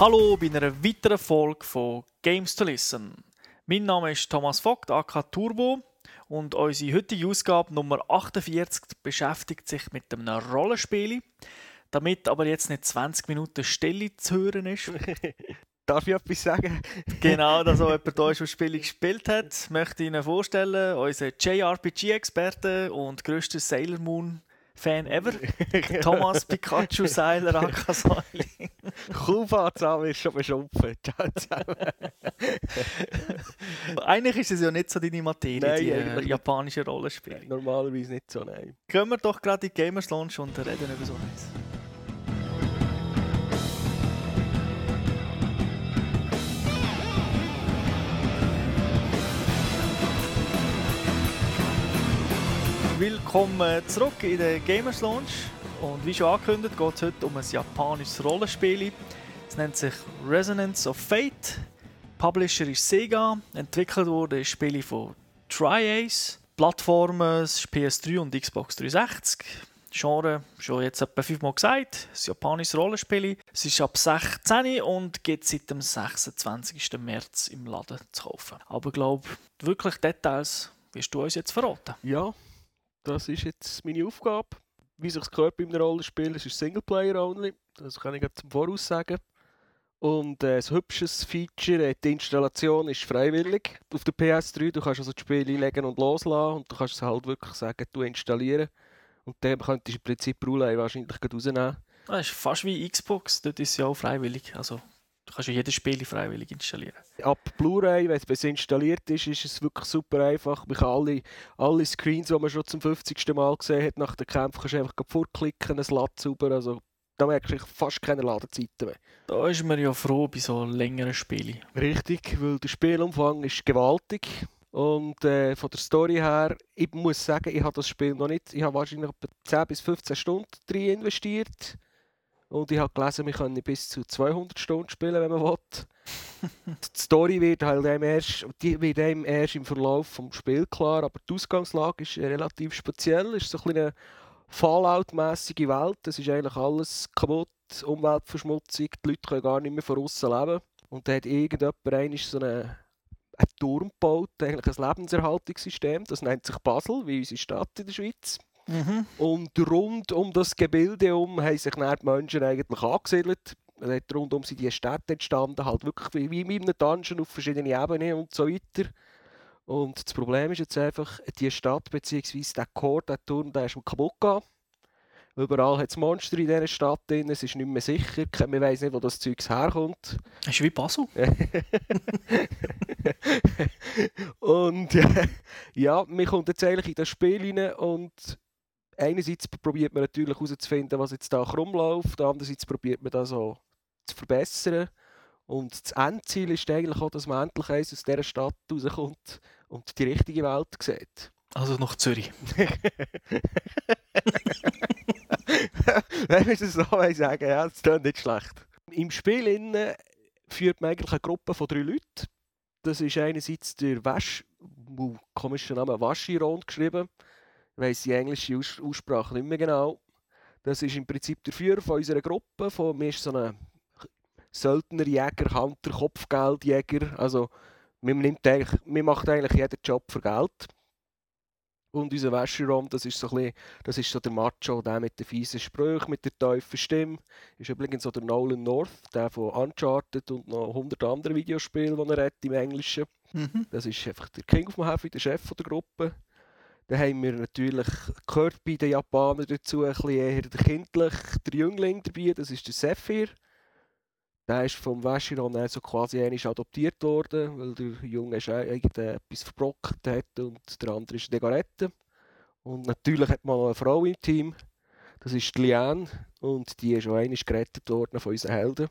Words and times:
Hallo 0.00 0.36
bei 0.36 0.46
einer 0.46 0.84
weiteren 0.84 1.18
Folge 1.18 1.66
von 1.66 2.04
Games 2.22 2.54
to 2.54 2.62
Listen. 2.62 3.16
Mein 3.66 3.84
Name 3.84 4.12
ist 4.12 4.30
Thomas 4.30 4.60
Vogt, 4.60 4.92
AK 4.92 5.32
Turbo, 5.32 5.82
und 6.28 6.54
unsere 6.54 6.98
heutige 6.98 7.26
Ausgabe 7.26 7.74
Nummer 7.74 7.98
48 8.08 8.80
beschäftigt 9.02 9.66
sich 9.66 9.90
mit 9.92 10.04
einem 10.14 10.28
Rollenspiel. 10.28 11.20
Damit 11.90 12.28
aber 12.28 12.46
jetzt 12.46 12.70
nicht 12.70 12.84
20 12.84 13.26
Minuten 13.26 13.64
Stille 13.64 14.16
zu 14.16 14.36
hören 14.36 14.66
ist. 14.66 14.88
Darf 15.86 16.06
ich 16.06 16.14
etwas 16.14 16.44
sagen? 16.44 16.80
genau, 17.20 17.64
dass 17.64 17.80
auch 17.80 17.90
jemand 17.90 18.16
da 18.16 18.30
ist, 18.30 18.38
der 18.38 18.44
das 18.44 18.52
Spiel 18.52 18.78
gespielt 18.78 19.28
hat, 19.28 19.68
möchte 19.70 20.04
ich 20.04 20.06
Ihnen 20.06 20.22
vorstellen, 20.22 20.96
unser 20.96 21.32
JRPG-Experte 21.36 22.92
und 22.92 23.24
grösster 23.24 23.58
Sailor 23.58 23.98
Moon 23.98 24.42
Fan 24.78 25.06
ever. 25.06 25.32
Thomas 26.02 26.44
Pikachu 26.44 27.06
Seiler 27.06 27.54
Akasäuli. 27.62 28.70
Kuhfahrtsam 29.12 30.04
ist 30.04 30.18
schon 30.20 30.32
beschumpft. 30.32 30.70
eigentlich 34.04 34.36
ist 34.36 34.52
es 34.52 34.60
ja 34.60 34.70
nicht 34.70 34.90
so 34.90 35.00
deine 35.00 35.22
Materie, 35.22 35.60
Nein, 35.60 35.80
die 35.80 35.90
äh, 35.90 36.28
japanische 36.28 36.84
Rollenspiele. 36.84 37.44
Normalerweise 37.46 38.14
nicht 38.14 38.30
so, 38.30 38.40
nein. 38.44 38.76
Gehen 38.86 39.08
wir 39.08 39.16
doch 39.18 39.42
gerade 39.42 39.66
in 39.66 39.72
die 39.74 39.82
Gamers 39.82 40.10
Lounge 40.10 40.34
und 40.38 40.56
reden 40.58 40.90
über 40.96 41.04
so 41.04 41.14
eins. 41.14 41.67
Willkommen 52.98 53.86
zurück 53.86 54.24
in 54.24 54.38
der 54.38 54.58
Gamers 54.58 55.02
Lounge. 55.02 55.28
Und 55.80 56.04
wie 56.04 56.12
schon 56.12 56.26
angekündigt, 56.26 56.76
geht 56.76 56.94
es 56.96 57.02
heute 57.02 57.26
um 57.26 57.36
ein 57.36 57.44
japanisches 57.48 58.24
Rollenspiel. 58.24 58.90
Es 59.48 59.56
nennt 59.56 59.76
sich 59.76 59.94
Resonance 60.26 60.90
of 60.90 60.96
Fate. 60.96 61.60
Publisher 62.18 62.66
ist 62.66 62.88
Sega. 62.88 63.38
Entwickelt 63.54 64.08
wurde 64.08 64.40
das 64.40 64.48
Spiel 64.48 64.82
von 64.82 65.14
Tri-Ace. 65.48 66.40
Plattformen 66.56 67.44
ist 67.44 67.68
PS3 67.68 68.18
und 68.18 68.34
Xbox 68.34 68.74
360. 68.74 69.46
Genre, 69.92 70.42
schon 70.58 70.82
jetzt 70.82 71.00
etwa 71.00 71.22
fünfmal 71.22 71.52
gesagt, 71.52 72.08
ein 72.12 72.18
japanisches 72.20 72.76
Rollenspiel. 72.76 73.36
Es 73.52 73.64
ist 73.64 73.80
ab 73.80 73.96
16 73.96 74.82
und 74.82 75.22
gibt 75.22 75.44
seit 75.44 75.70
dem 75.70 75.80
26. 75.80 76.98
März 76.98 77.46
im 77.46 77.64
Laden 77.64 78.00
zu 78.10 78.24
kaufen. 78.24 78.58
Aber 78.66 78.88
ich 78.88 78.94
glaube, 78.94 79.28
wirklich 79.60 79.98
Details 79.98 80.72
wirst 80.92 81.14
du 81.14 81.22
uns 81.22 81.36
jetzt 81.36 81.52
verraten. 81.52 81.94
Ja, 82.02 82.34
das 83.02 83.28
ist 83.28 83.44
jetzt 83.44 83.84
meine 83.84 84.06
Aufgabe. 84.06 84.48
Wie 84.96 85.10
sich 85.10 85.30
gehört 85.30 85.56
bei 85.56 85.64
einem 85.64 85.80
Rollenspiel, 85.80 86.34
es 86.34 86.44
ist 86.46 86.58
Singleplayer-only. 86.58 87.54
Das 87.76 88.00
kann 88.00 88.14
ich 88.14 88.24
zum 88.34 88.50
Voraus 88.50 88.86
sagen. 88.86 89.18
Und 90.00 90.44
äh, 90.44 90.56
ein 90.56 90.70
hübsches 90.70 91.24
Feature, 91.24 91.88
äh, 91.88 91.94
die 92.02 92.12
Installation 92.12 92.88
ist 92.88 93.02
freiwillig 93.02 93.80
auf 93.92 94.04
der 94.04 94.14
PS3. 94.14 94.70
Du 94.70 94.80
kannst 94.80 95.00
also 95.00 95.12
das 95.12 95.20
Spiel 95.20 95.48
einlegen 95.48 95.84
und 95.84 95.98
loslassen 95.98 96.58
und 96.58 96.70
du 96.70 96.76
kannst 96.76 96.94
es 96.94 97.02
halt 97.02 97.26
wirklich 97.26 97.54
sagen, 97.54 97.84
du 97.92 98.02
installieren. 98.02 98.68
Und 99.24 99.36
dann 99.40 99.58
könntest 99.58 99.96
du 99.96 99.98
im 99.98 100.02
Prinzip 100.02 100.46
Roulette 100.46 100.78
wahrscheinlich 100.78 101.18
rausnehmen. 101.32 101.76
Das 102.06 102.20
ist 102.20 102.30
fast 102.30 102.64
wie 102.64 102.88
Xbox, 102.88 103.42
dort 103.42 103.58
ist 103.60 103.70
es 103.70 103.76
ja 103.76 103.86
auch 103.86 103.94
freiwillig. 103.94 104.54
Also, 104.54 104.80
du 105.28 105.34
kannst 105.34 105.48
ja 105.48 105.54
jedes 105.54 105.74
Spiel 105.74 106.04
freiwillig 106.04 106.50
installieren. 106.50 106.96
Ab 107.22 107.38
Blu-ray, 107.58 108.08
wenn 108.08 108.20
es 108.26 108.44
installiert 108.44 109.08
ist, 109.10 109.26
ist 109.26 109.44
es 109.44 109.62
wirklich 109.62 109.84
super 109.84 110.24
einfach. 110.24 110.66
Man 110.66 110.76
kann 110.76 110.88
alle, 110.88 111.22
alle 111.56 111.84
Screens, 111.84 112.28
die 112.28 112.34
man 112.34 112.50
schon 112.50 112.64
zum 112.64 112.80
50. 112.80 113.34
Mal 113.34 113.56
gesehen 113.56 113.86
hat, 113.86 113.98
nach 113.98 114.16
den 114.16 114.26
Kämpfen, 114.26 114.60
kannst 114.60 114.74
du 114.74 114.78
einfach 114.78 114.94
vorklicken, 115.06 115.78
es 115.78 115.90
lädt 115.90 116.18
sauber. 116.18 116.50
Also, 116.52 116.80
da 117.18 117.26
merkst 117.26 117.52
du 117.52 117.58
fast 117.58 118.00
keine 118.00 118.22
Ladezeiten 118.22 118.86
mehr. 118.86 118.96
Da 119.26 119.48
ist 119.48 119.64
man 119.64 119.78
ja 119.78 119.92
froh 119.92 120.28
bei 120.28 120.38
so 120.38 120.64
längeren 120.64 121.14
Spielen. 121.14 121.58
Richtig, 121.76 122.40
weil 122.40 122.58
der 122.58 122.68
Spielumfang 122.68 123.44
ist 123.44 123.64
gewaltig. 123.66 124.46
Und 124.70 125.24
äh, 125.24 125.56
von 125.56 125.70
der 125.70 125.78
Story 125.78 126.14
her, 126.14 126.56
ich 126.74 126.92
muss 126.92 127.24
sagen, 127.24 127.54
ich 127.54 127.62
habe 127.62 127.74
das 127.74 127.88
Spiel 127.88 128.14
noch 128.14 128.28
nicht, 128.28 128.52
ich 128.52 128.62
habe 128.62 128.74
wahrscheinlich 128.74 129.10
etwa 129.10 129.28
10 129.44 129.66
bis 129.66 129.80
15 129.80 130.14
Stunden 130.16 130.48
drin 130.66 131.00
investiert. 131.00 131.78
Und 132.50 132.72
ich 132.72 132.78
habe 132.78 132.92
gelesen, 132.94 133.26
wir 133.26 133.34
können 133.34 133.62
bis 133.62 133.88
zu 133.88 134.02
200 134.04 134.58
Stunden 134.58 134.88
spielen, 134.88 135.14
wenn 135.14 135.30
man 135.30 135.42
will. 135.42 135.56
die 136.66 136.98
Story 136.98 137.40
wird 137.40 137.62
halt 137.62 137.84
einem 137.84 138.02
erst, 138.02 138.46
die 138.62 138.80
wird 138.80 138.98
einem 138.98 139.24
erst 139.24 139.56
im 139.56 139.64
Verlauf 139.64 140.16
des 140.16 140.36
Spiels 140.36 140.70
klar, 140.70 141.04
aber 141.04 141.20
die 141.28 141.34
Ausgangslage 141.34 142.02
ist 142.02 142.16
relativ 142.16 142.72
speziell. 142.72 143.34
Es 143.34 143.44
ist 143.44 143.50
so 143.50 143.58
eine 143.68 143.92
Fallout-mässige 144.48 145.68
Welt. 145.68 145.98
Es 146.06 146.18
ist 146.18 146.28
eigentlich 146.28 146.56
alles 146.56 147.06
kaputt, 147.14 147.48
Umweltverschmutzung, 147.84 148.88
die 149.04 149.08
Leute 149.08 149.20
können 149.28 149.42
gar 149.42 149.60
nicht 149.60 149.72
mehr 149.72 149.82
von 149.82 149.98
außen 149.98 150.30
leben. 150.30 150.60
Und 150.88 151.06
da 151.06 151.14
hat 151.16 151.26
irgendjemand 151.26 152.18
so 152.18 152.38
eine, 152.38 152.78
einen 153.36 153.48
Turm 153.60 153.90
gebaut, 153.90 154.30
eigentlich 154.40 154.78
ein 154.78 154.88
Lebenserhaltungssystem. 154.88 156.04
Das 156.04 156.22
nennt 156.22 156.46
sich 156.46 156.56
Basel, 156.60 157.06
wie 157.06 157.18
unsere 157.18 157.36
Stadt 157.36 157.78
in 157.78 157.86
der 157.86 157.92
Schweiz. 157.92 158.38
Mhm. 158.68 159.06
Und 159.16 159.70
rund 159.70 160.12
um 160.12 160.32
das 160.32 160.54
Gebilde 160.54 161.06
herum 161.06 161.40
haben 161.40 161.58
sich 161.58 161.72
dann 161.72 161.96
die 162.00 162.06
Menschen 162.06 162.42
eigentlich 162.42 162.82
angesiedelt. 162.82 163.54
Und 163.76 163.88
dort 163.88 164.14
Rundum 164.14 164.42
sind 164.42 164.60
die 164.60 164.70
Städte 164.70 165.14
entstanden, 165.14 165.64
halt 165.64 165.84
wirklich 165.84 166.30
wie, 166.30 166.40
in 166.40 166.50
einem 166.50 166.72
Dungeon 166.76 167.20
auf 167.20 167.28
verschiedenen 167.28 167.66
Ebenen 167.66 168.14
und 168.14 168.34
so 168.34 168.46
weiter. 168.46 168.90
Und 169.66 170.04
das 170.04 170.14
Problem 170.14 170.52
ist 170.52 170.58
jetzt 170.58 170.78
einfach, 170.78 171.20
die 171.38 171.50
Stadt 171.50 171.90
bzw. 171.90 172.42
der 172.56 172.66
Chor, 172.74 173.02
der 173.02 173.24
Turm, 173.24 173.52
der 173.52 173.66
ist 173.66 173.72
schon 173.72 173.84
kaputt 173.84 174.12
gegangen. 174.20 174.42
Überall 175.36 175.78
hat 175.78 175.90
es 175.90 175.96
Monster 175.96 176.38
in 176.38 176.48
dieser 176.48 176.66
Stadt 176.66 177.00
drin, 177.06 177.30
es 177.30 177.44
ist 177.44 177.54
nicht 177.54 177.68
mehr 177.68 177.80
sicher, 177.80 178.24
man 178.48 178.60
weiß 178.60 178.80
nicht, 178.80 178.92
wo 178.92 178.98
das 178.98 179.20
Zeug 179.20 179.38
herkommt. 179.48 180.18
Das 180.40 180.54
ist 180.54 180.62
wie 180.62 180.70
Basel. 180.70 181.06
und 184.40 184.94
ja, 185.74 186.04
man 186.08 186.26
kommt 186.26 186.48
jetzt 186.48 186.64
eigentlich 186.64 186.88
in 186.88 186.94
das 186.94 187.08
Spiel 187.08 187.40
rein 187.40 187.72
und 187.74 188.10
einerseits 188.98 189.48
probiert 189.48 189.94
man 189.94 190.02
natürlich 190.02 190.36
herauszufinden, 190.36 190.98
was 190.98 191.12
jetzt 191.12 191.32
da 191.32 191.42
rumläuft, 191.42 192.20
andererseits 192.20 192.66
probiert 192.66 193.02
man 193.02 193.10
das 193.10 193.30
so 193.30 193.56
zu 194.06 194.16
verbessern. 194.16 194.88
Und 195.46 195.72
das 195.72 195.92
Endziel 195.92 196.50
ist 196.50 196.70
eigentlich 196.70 197.00
auch, 197.00 197.10
dass 197.10 197.26
man 197.26 197.48
endlich 197.48 197.70
eins 197.70 197.92
aus 197.92 198.02
dieser 198.02 198.22
Stadt 198.22 198.54
rauskommt 198.70 199.40
und 199.68 199.98
die 199.98 200.04
richtige 200.04 200.42
Welt 200.42 200.68
sieht. 200.80 201.32
Also 201.54 201.76
nach 201.76 201.96
Zürich. 201.96 202.30
Wenn 206.28 206.46
wir 206.46 206.52
es 206.52 206.72
so 206.72 206.84
sagen, 206.84 207.48
ja, 207.48 207.66
das 207.66 207.80
klingt 207.80 208.04
nicht 208.04 208.18
schlecht. 208.18 208.66
Im 208.90 209.10
Spiel 209.10 209.46
innen 209.46 209.94
führt 210.48 210.82
man 210.82 210.90
eigentlich 210.90 211.10
eine 211.10 211.20
Gruppe 211.20 211.54
von 211.54 211.66
drei 211.66 211.80
Leuten. 211.80 212.26
Das 212.82 213.00
ist 213.00 213.16
einerseits 213.16 213.74
der 213.76 214.04
Wasch, 214.04 214.44
komischer 215.34 215.74
Name, 215.74 215.98
Waschiron 216.00 216.60
geschrieben. 216.66 217.08
Weiss 217.78 218.02
die 218.02 218.12
englische 218.12 218.56
Aus 218.56 218.80
Aussprache 218.80 219.34
nicht 219.34 219.46
mehr 219.46 219.56
genau. 219.56 220.00
Das 220.64 220.82
ist 220.82 220.96
im 220.96 221.06
Prinzip 221.06 221.42
der 221.44 221.52
Führer 221.52 221.80
von 221.80 221.96
unserer 221.96 222.20
Gruppe. 222.20 222.70
Von 222.70 222.98
mir 222.98 223.10
ist 223.10 223.22
so 223.22 223.32
ein 223.32 223.56
Söldnerjäger, 224.50 225.54
Hunter, 225.54 225.92
Kopfgeldjäger. 225.92 227.16
Also, 227.18 227.48
man, 228.00 228.18
nimmt 228.18 228.44
eigentlich, 228.44 228.80
man 228.84 229.04
macht 229.04 229.28
eigentlich 229.28 229.52
jeden 229.52 229.78
Job 229.84 230.02
für 230.10 230.20
Geld. 230.20 230.66
Und 231.92 232.12
unser 232.12 232.32
Wäscherom, 232.32 232.88
das 232.88 233.04
ist 233.04 233.18
so 233.18 233.28
ein 233.28 233.36
bisschen, 233.36 233.52
das 233.84 233.98
ist 233.98 234.10
so 234.10 234.18
der 234.18 234.32
Macho, 234.32 234.82
der 234.82 234.98
mit 234.98 235.18
den 235.18 235.24
fiesen 235.24 235.60
Sprüchen, 235.60 236.10
mit 236.10 236.24
der 236.24 236.36
tiefen 236.36 236.76
Stimme. 236.76 237.18
Ist 237.58 237.70
übrigens 237.70 238.02
so 238.02 238.10
der 238.10 238.22
Nolan 238.22 238.62
North, 238.62 239.14
der 239.14 239.30
von 239.30 239.50
Uncharted 239.50 240.30
und 240.32 240.48
noch 240.48 240.68
100 240.68 241.02
andere 241.04 241.34
Videospiele, 241.36 241.96
die 241.96 242.10
er 242.10 242.26
hat 242.26 242.34
im 242.44 242.52
Englischen. 242.54 243.04
Mhm. 243.32 243.66
Das 243.70 243.86
ist 243.86 244.06
einfach 244.08 244.28
der 244.30 244.42
King 244.42 244.66
of 244.66 244.84
Heavy, 244.84 245.08
der 245.10 245.20
Chef 245.20 245.54
der 245.54 245.64
Gruppe. 245.64 246.14
Dann 246.88 247.00
haben 247.00 247.22
wir 247.22 247.32
natürlich 247.32 247.86
gehört 248.26 248.64
bei 248.64 248.76
den 248.76 248.92
Japanern 248.92 249.44
dazu 249.46 249.84
ein 249.84 249.92
bisschen 249.92 250.10
eher 250.10 250.40
der 250.40 250.64
kindlich, 250.64 251.12
der 251.46 251.54
Jüngling 251.54 252.02
dabei, 252.02 252.32
das 252.32 252.50
ist 252.50 252.66
der 252.66 252.72
Sephir. 252.72 253.28
Der 254.48 254.64
ist 254.64 254.76
vom 254.76 255.04
Wäscheron 255.04 255.52
dann 255.52 255.68
so 255.68 255.82
quasi 255.82 256.22
einmal 256.22 256.40
adoptiert 256.46 257.02
worden, 257.02 257.58
weil 257.58 257.74
der 257.74 258.08
Junge 258.08 258.36
etwas 258.36 259.42
verbrockt 259.42 260.06
hat 260.06 260.38
und 260.38 260.60
der 260.80 260.88
andere 260.88 261.18
ist 261.18 261.30
Degarette. 261.30 261.92
Und 262.62 262.86
natürlich 262.86 263.28
hat 263.28 263.44
man 263.44 263.58
noch 263.58 263.66
eine 263.66 263.74
Frau 263.74 264.06
im 264.06 264.18
Team, 264.22 264.54
das 265.20 265.34
ist 265.34 265.54
die 265.56 265.62
Liane 265.62 266.06
und 266.40 266.80
die 266.80 266.94
ist 266.94 267.06
auch 267.06 267.16
einmal 267.16 267.36
gerettet 267.44 267.90
worden 267.90 268.18
von 268.18 268.32
unseren 268.32 268.52
Helden. 268.52 268.88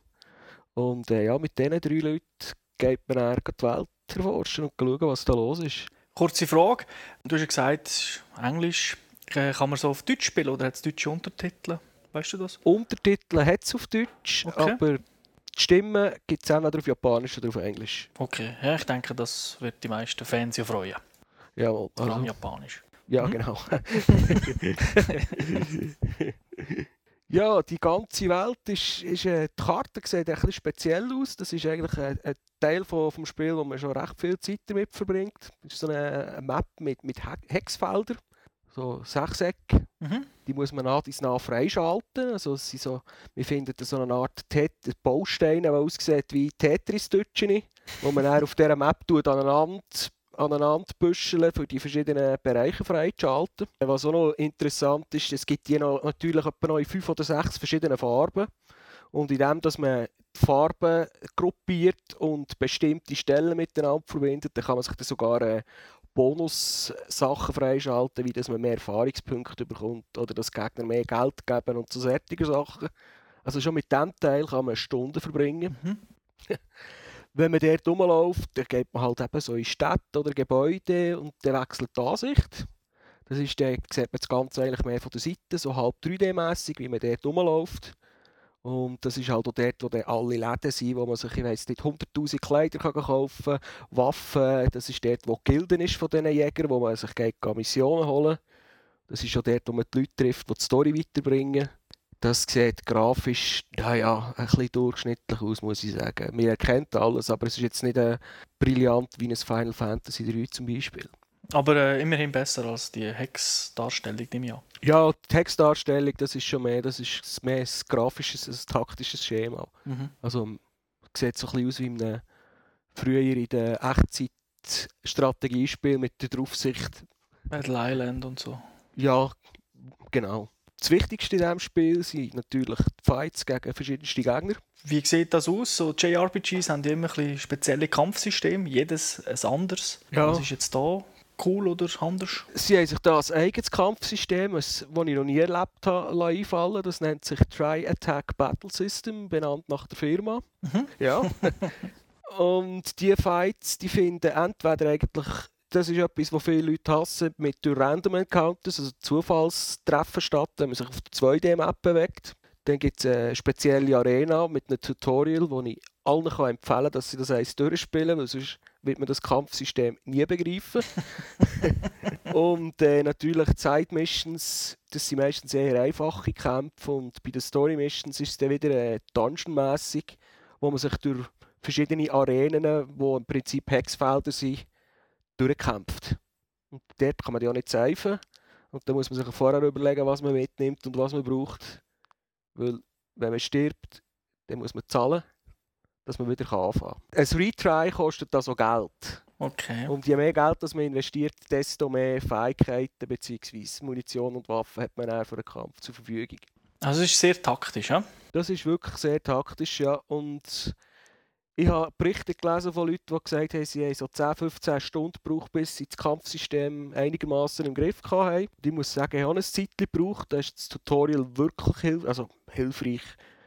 Und 0.75 1.09
äh, 1.09 1.25
ja, 1.25 1.39
mit 1.39 1.57
diesen 1.57 1.81
drei 1.81 1.99
Leuten 1.99 2.53
geht 2.77 2.99
man 3.07 3.17
dann 3.17 3.37
die 3.59 3.63
Welt 3.63 3.87
erforschen 4.15 4.65
und 4.65 4.73
schauen, 4.79 5.01
was 5.01 5.25
da 5.25 5.33
los 5.33 5.59
ist. 5.61 5.87
Kurze 6.17 6.47
Frage. 6.47 6.85
Du 7.23 7.35
hast 7.35 7.41
ja 7.41 7.45
gesagt, 7.47 8.23
Englisch. 8.41 8.97
Äh, 9.35 9.53
Kann 9.53 9.69
man 9.69 9.77
so 9.77 9.89
auf 9.89 10.01
Deutsch 10.01 10.25
spielen 10.25 10.49
oder 10.49 10.65
hat 10.65 10.73
es 10.75 10.81
deutsche 10.81 11.11
Untertitel? 11.11 11.77
Weißt 12.11 12.33
du 12.33 12.37
das? 12.37 12.57
Untertitel 12.63 13.45
hat 13.45 13.63
es 13.63 13.75
auf 13.75 13.85
Deutsch, 13.85 14.43
Okay. 14.47 14.71
aber 14.71 14.97
die 14.97 15.03
Stimmen 15.61 16.11
gibt 16.25 16.43
es 16.43 16.49
entweder 16.49 16.79
auf 16.79 16.87
Japanisch 16.87 17.37
oder 17.37 17.49
auf 17.49 17.55
Englisch. 17.57 18.09
Okay, 18.17 18.55
ja, 18.63 18.73
ich 18.75 18.83
denke, 18.85 19.13
das 19.13 19.57
wird 19.59 19.75
die 19.83 19.89
meisten 19.89 20.25
Fans 20.25 20.57
ja 20.57 20.63
freuen. 20.65 20.95
Jawohl. 21.55 21.89
Vor 21.95 22.05
allem 22.05 22.13
Also, 22.13 22.25
Japanisch. 22.25 22.83
ja, 23.09 23.27
Mhm. 23.27 23.31
genau. 23.31 23.59
Ja, 27.29 27.61
die 27.61 27.77
ganze 27.77 28.29
Welt 28.29 28.69
ist, 28.69 29.03
ist 29.03 29.25
äh, 29.25 29.49
die 29.49 29.63
Karte 29.63 29.99
sieht 30.05 30.29
ein 30.29 30.35
bisschen 30.35 30.51
speziell 30.53 31.11
aus. 31.11 31.35
Das 31.35 31.51
ist 31.51 31.65
eigentlich 31.65 31.97
ein, 31.97 32.19
ein 32.23 32.35
Teil 32.59 32.85
von, 32.85 33.11
vom 33.11 33.25
Spiel, 33.25 33.55
wo 33.57 33.65
man 33.65 33.77
schon 33.77 33.91
recht 33.91 34.19
viel 34.19 34.39
Zeit 34.39 34.61
damit 34.67 34.95
verbringt. 34.95 35.49
Das 35.61 35.73
ist 35.73 35.79
so 35.79 35.87
eine, 35.87 36.35
eine 36.37 36.41
Map 36.41 36.67
mit, 36.79 37.03
mit 37.03 37.17
Hexfeldern, 37.49 38.17
so 38.69 39.03
Sechsecke. 39.03 39.85
Mhm. 39.99 40.25
Die 40.47 40.53
muss 40.53 40.71
man 40.71 40.85
nach 40.85 41.01
dies 41.01 41.19
nach 41.19 41.41
freischalten. 41.41 42.31
Also 42.31 42.53
es 42.53 42.69
sind 42.69 42.81
so, 42.81 43.01
wir 43.35 43.43
finden 43.43 43.73
so 43.77 44.01
eine 44.01 44.13
Art 44.13 44.39
Tet 44.47 44.71
Bausteine, 45.03 45.63
die 45.63 45.69
aussieht 45.69 46.31
wie 46.31 46.49
Tetris-Dutschen, 46.57 47.61
wo 48.03 48.11
man 48.13 48.23
dann 48.23 48.43
auf 48.43 48.55
dieser 48.55 48.77
Map 48.77 49.05
tut, 49.05 49.27
aneinander 49.27 49.81
aneinander 50.37 50.85
büscheln, 50.99 51.51
für 51.51 51.67
die 51.67 51.79
verschiedenen 51.79 52.37
Bereiche 52.41 52.83
freizuschalten. 52.83 53.67
Was 53.79 54.05
auch 54.05 54.11
noch 54.11 54.31
interessant 54.33 55.13
ist, 55.13 55.33
es 55.33 55.45
gibt 55.45 55.67
hier 55.67 55.79
noch, 55.79 56.03
natürlich 56.03 56.45
etwa 56.45 56.67
noch 56.67 56.77
in 56.77 56.85
fünf 56.85 57.09
oder 57.09 57.23
sechs 57.23 57.57
verschiedenen 57.57 57.97
Farben. 57.97 58.47
Und 59.11 59.31
indem 59.31 59.61
dass 59.61 59.77
man 59.77 60.07
die 60.35 60.45
Farben 60.45 61.07
gruppiert 61.35 62.13
und 62.19 62.57
bestimmte 62.59 63.15
Stellen 63.15 63.57
miteinander 63.57 64.03
verbindet, 64.05 64.51
dann 64.53 64.63
kann 64.63 64.75
man 64.75 64.83
sich 64.83 64.95
dann 64.95 65.05
sogar 65.05 65.41
äh, 65.41 65.63
Bonus-Sachen 66.13 67.53
freischalten, 67.53 68.25
wie 68.25 68.33
dass 68.33 68.49
man 68.49 68.59
mehr 68.59 68.73
Erfahrungspunkte 68.73 69.65
bekommt 69.65 70.17
oder 70.17 70.33
dass 70.33 70.51
Gegner 70.51 70.83
mehr 70.83 71.03
Geld 71.03 71.45
geben 71.45 71.77
und 71.77 71.93
so 71.93 71.99
solche 71.99 72.45
Sachen. 72.45 72.89
Also 73.43 73.61
schon 73.61 73.75
mit 73.75 73.91
diesem 73.91 74.13
Teil 74.19 74.45
kann 74.45 74.65
man 74.65 74.75
Stunden 74.75 75.21
verbringen. 75.21 75.77
Mhm. 75.83 75.97
Wenn 77.37 77.51
man 77.51 77.59
dort 77.59 77.87
rumläuft, 77.87 78.49
dann 78.55 78.65
geht 78.65 78.91
man 78.91 79.03
halt 79.03 79.21
eben 79.21 79.39
so 79.39 79.53
in 79.53 79.63
Städte 79.63 80.17
oder 80.17 80.31
Gebäude 80.31 81.19
und 81.19 81.35
dann 81.43 81.61
wechselt 81.61 81.91
die 81.95 82.01
Ansicht. 82.01 82.65
Das 83.25 83.37
ist, 83.37 83.59
dann 83.61 83.77
sieht 83.93 84.11
man 84.11 84.19
das 84.19 84.27
Ganze 84.27 84.63
eigentlich 84.63 84.83
mehr 84.83 84.99
von 84.99 85.11
der 85.11 85.21
Seite, 85.21 85.59
so 85.59 85.75
halb 85.75 85.95
3D-mässig, 86.03 86.79
wie 86.79 86.89
man 86.89 86.99
dort 86.99 87.23
rumläuft. 87.23 87.93
Und 88.63 89.05
das 89.05 89.17
ist 89.17 89.29
halt 89.29 89.47
auch 89.47 89.53
dort, 89.53 89.83
wo 89.83 89.87
dann 89.87 90.01
alle 90.01 90.35
Läden 90.35 90.71
sind, 90.71 90.95
wo 90.95 91.05
man 91.05 91.15
sich, 91.15 91.37
ich 91.37 91.43
weiss 91.43 91.67
nicht, 91.67 91.81
100'000 91.81 92.39
Kleider 92.39 92.79
kann 92.79 92.93
kaufen 92.93 93.43
kann, 93.43 93.59
Waffen. 93.91 94.69
Das 94.71 94.89
ist 94.89 95.05
dort, 95.05 95.27
wo 95.27 95.39
die 95.45 95.53
Gilden 95.53 95.81
ist 95.81 95.95
von 95.95 96.09
diesen 96.09 96.25
Jägern, 96.25 96.71
wo 96.71 96.79
man 96.79 96.95
sich 96.95 97.11
Missionen 97.55 98.07
holen 98.07 98.39
Das 99.07 99.23
ist 99.23 99.37
auch 99.37 99.43
dort, 99.43 99.61
wo 99.67 99.73
man 99.73 99.85
die 99.93 99.99
Leute 99.99 100.15
trifft, 100.15 100.49
die 100.49 100.53
die 100.55 100.63
Story 100.63 100.97
weiterbringen. 100.97 101.69
Das 102.19 102.45
sieht 102.49 102.83
grafisch 102.85 103.61
ja, 103.77 103.93
ja, 103.93 104.33
ein 104.37 104.47
bisschen 104.47 104.69
durchschnittlich 104.71 105.41
aus, 105.41 105.61
muss 105.61 105.83
ich 105.83 105.93
sagen. 105.93 106.35
Man 106.35 106.47
erkennt 106.47 106.95
alles, 106.95 107.29
aber 107.29 107.45
es 107.47 107.57
ist 107.57 107.63
jetzt 107.63 107.83
nicht 107.83 107.97
äh, 107.97 108.17
brillant 108.59 109.13
wie 109.19 109.27
ein 109.27 109.35
Final 109.35 109.73
Fantasy 109.73 110.25
3 110.25 110.45
zum 110.49 110.65
Beispiel. 110.65 111.07
Aber 111.53 111.75
äh, 111.75 112.01
immerhin 112.01 112.31
besser 112.31 112.65
als 112.65 112.91
die 112.91 113.13
Hex-Darstellung, 113.13 114.27
nehme 114.33 114.47
ich 114.47 114.53
an. 114.53 114.61
Ja, 114.83 115.11
die 115.11 115.27
Textdarstellung, 115.27 116.13
das 116.17 116.33
ist 116.35 116.43
schon 116.43 116.63
mehr, 116.63 116.81
das 116.81 116.99
ist 116.99 117.43
mehr 117.43 117.59
ein 117.59 117.67
grafisches, 117.87 118.47
ein 118.47 118.57
taktisches 118.67 119.23
Schema. 119.23 119.67
Mhm. 119.85 120.09
Also 120.21 120.57
sieht 121.15 121.37
so 121.37 121.47
ein 121.47 121.53
bisschen 121.53 121.67
aus 121.67 121.79
wie 121.79 121.85
in 121.85 122.01
einem 122.01 122.19
früher 122.93 123.21
in 123.21 123.45
der 123.45 123.81
Echtzeit-Strategiespiel 123.81 125.97
mit 125.97 126.21
der 126.21 126.27
Draufsicht. 126.29 127.05
Battle 127.45 127.77
Island 127.77 128.25
und 128.25 128.39
so. 128.39 128.61
Ja, 128.95 129.31
genau. 130.11 130.49
Das 130.79 130.91
Wichtigste 130.91 131.35
in 131.35 131.41
diesem 131.41 131.59
Spiel 131.59 132.03
sind 132.03 132.35
natürlich 132.35 132.77
die 132.77 133.03
Fights 133.03 133.45
gegen 133.45 133.73
verschiedenste 133.73 134.21
Gegner. 134.21 134.53
Wie 134.83 135.03
sieht 135.03 135.33
das 135.33 135.49
aus? 135.49 135.75
So 135.75 135.93
JRPGs 135.97 136.69
haben 136.69 136.83
ja 136.83 136.91
immer 136.91 137.07
ein 137.07 137.15
bisschen 137.15 137.39
spezielle 137.39 137.87
Kampfsysteme, 137.87 138.69
jedes 138.69 139.25
ein 139.25 139.49
anderes. 139.49 139.99
Ja. 140.11 140.27
Was 140.27 140.39
ist 140.39 140.51
jetzt 140.51 140.75
da 140.75 141.03
cool 141.45 141.67
oder 141.67 141.87
anders? 141.99 142.45
Sie 142.53 142.77
haben 142.77 142.85
sich 142.85 142.99
da 142.99 143.19
ein 143.19 143.33
eigenes 143.33 143.71
Kampfsystem, 143.71 144.53
das 144.53 144.81
ich 144.81 145.15
noch 145.15 145.23
nie 145.23 145.39
erlebt 145.39 145.85
habe, 145.85 146.25
einfallen 146.25 146.83
Das 146.83 147.01
nennt 147.01 147.25
sich 147.25 147.39
Tri-Attack 147.49 148.37
Battle 148.37 148.69
System, 148.71 149.29
benannt 149.29 149.67
nach 149.67 149.87
der 149.87 149.97
Firma. 149.97 150.41
Mhm. 150.61 150.87
Ja. 150.99 151.23
Und 152.37 152.99
die 152.99 153.15
Fights, 153.15 153.77
die 153.79 153.89
finden 153.89 154.31
entweder 154.31 154.89
eigentlich 154.89 155.27
das 155.77 155.89
ist 155.89 155.97
etwas, 155.99 156.33
was 156.33 156.43
viele 156.43 156.71
Leute 156.71 156.91
hassen, 156.91 157.35
mit 157.37 157.57
Random 157.63 158.15
Encounters, 158.15 158.79
also 158.79 158.91
Zufallstreffen 158.99 160.21
statt, 160.21 160.49
wenn 160.57 160.69
man 160.69 160.75
sich 160.75 160.87
auf 160.87 160.99
der 161.01 161.11
2D-Map 161.11 161.81
bewegt. 161.83 162.33
Dann 162.65 162.79
gibt 162.79 162.99
es 162.99 163.05
eine 163.05 163.35
spezielle 163.35 163.95
Arena 163.95 164.47
mit 164.47 164.63
einem 164.69 164.81
Tutorial, 164.81 165.49
wo 165.49 165.61
ich 165.61 165.79
allen 166.03 166.29
kann 166.29 166.49
empfehlen 166.49 166.83
kann, 166.83 166.91
dass 166.93 167.11
sie 167.11 167.17
das 167.17 167.29
eins 167.29 167.55
durchspielen, 167.55 168.17
weil 168.17 168.25
sonst 168.25 168.57
wird 168.81 168.97
man 168.97 169.05
das 169.05 169.21
Kampfsystem 169.21 169.99
nie 170.05 170.25
begreifen. 170.25 170.81
und 172.33 172.81
äh, 172.81 173.03
natürlich 173.03 173.47
Side-Missions, 173.55 174.77
das 174.89 175.07
sind 175.07 175.19
meistens 175.19 175.53
eher 175.53 175.79
einfache 175.79 176.33
Kämpfe 176.33 176.91
und 176.91 177.21
bei 177.21 177.29
den 177.29 177.41
Story-Missions 177.41 178.19
ist 178.19 178.29
es 178.29 178.37
dann 178.37 178.49
wieder 178.49 178.71
äh, 178.71 178.99
Dungeon-mässig, 179.13 180.17
wo 180.59 180.71
man 180.71 180.79
sich 180.79 180.97
durch 180.97 181.27
verschiedene 181.61 182.11
Arenen, 182.11 182.87
wo 182.97 183.15
im 183.17 183.25
Prinzip 183.25 183.69
Hexfelder 183.69 184.31
sind, 184.31 184.65
durchkämpft. 185.37 186.17
Und 186.69 186.81
dort 186.97 187.23
kann 187.23 187.33
man 187.33 187.41
ja 187.41 187.53
nicht 187.53 187.69
seifen. 187.69 188.19
Und 188.71 188.87
da 188.87 188.93
muss 188.93 189.09
man 189.09 189.23
sich 189.23 189.33
vorher 189.33 189.61
überlegen, 189.61 190.05
was 190.05 190.21
man 190.21 190.33
mitnimmt 190.33 190.85
und 190.85 190.97
was 190.97 191.13
man 191.13 191.23
braucht. 191.23 191.81
Weil, 192.55 192.79
wenn 193.15 193.29
man 193.29 193.39
stirbt, 193.39 194.03
dann 194.47 194.59
muss 194.59 194.73
man 194.73 194.83
zahlen, 194.87 195.23
dass 196.05 196.19
man 196.19 196.29
wieder 196.29 196.51
anfangen 196.51 197.01
kann. 197.11 197.19
Ein 197.19 197.37
Retry 197.37 197.91
kostet 197.91 198.33
also 198.35 198.55
Geld. 198.55 199.23
Okay. 199.39 199.87
Und 199.87 200.07
je 200.07 200.15
mehr 200.15 200.33
Geld 200.33 200.63
das 200.63 200.73
man 200.73 200.85
investiert, 200.85 201.33
desto 201.49 201.89
mehr 201.89 202.19
Fähigkeiten 202.21 203.07
bzw. 203.07 203.85
Munition 203.85 204.35
und 204.35 204.49
Waffen 204.49 204.83
hat 204.83 204.97
man 204.97 205.25
für 205.25 205.35
einen 205.35 205.45
Kampf 205.45 205.79
zur 205.79 205.93
Verfügung. 205.93 206.39
Also 206.79 207.01
es 207.01 207.11
ist 207.11 207.19
sehr 207.19 207.41
taktisch, 207.41 207.89
ja? 207.89 208.03
Das 208.31 208.49
ist 208.49 208.65
wirklich 208.65 208.95
sehr 208.97 209.21
taktisch, 209.21 209.79
ja. 209.79 209.99
Und 210.07 210.73
ich 211.59 211.67
habe 211.67 211.91
Berichte 211.97 212.35
gelesen 212.35 212.71
von 212.71 212.87
Leuten, 212.87 213.03
die 213.09 213.23
gesagt 213.23 213.55
haben, 213.55 213.65
sie 213.65 213.83
haben 213.83 213.93
so 213.95 214.07
10, 214.07 214.35
15 214.35 214.79
Stunden 214.79 215.17
gebraucht, 215.23 215.51
bis 215.51 215.75
sie 215.75 215.87
das 215.87 215.97
Kampfsystem 215.97 216.93
einigermaßen 216.95 217.65
im 217.65 217.73
Griff 217.73 217.99
hatten. 218.03 218.45
Und 218.45 218.65
ich 218.65 218.71
muss 218.71 218.93
sagen, 218.93 219.17
ich 219.17 219.23
habe 219.23 219.31
eine 219.31 219.41
Zeit 219.41 219.71
gebraucht. 219.75 220.31
Da 220.31 220.37
ist 220.37 220.55
das 220.55 220.69
Tutorial 220.69 221.25
wirklich 221.35 221.77
hilf 221.77 222.05
also 222.05 222.29
hilfreich. 222.51 223.01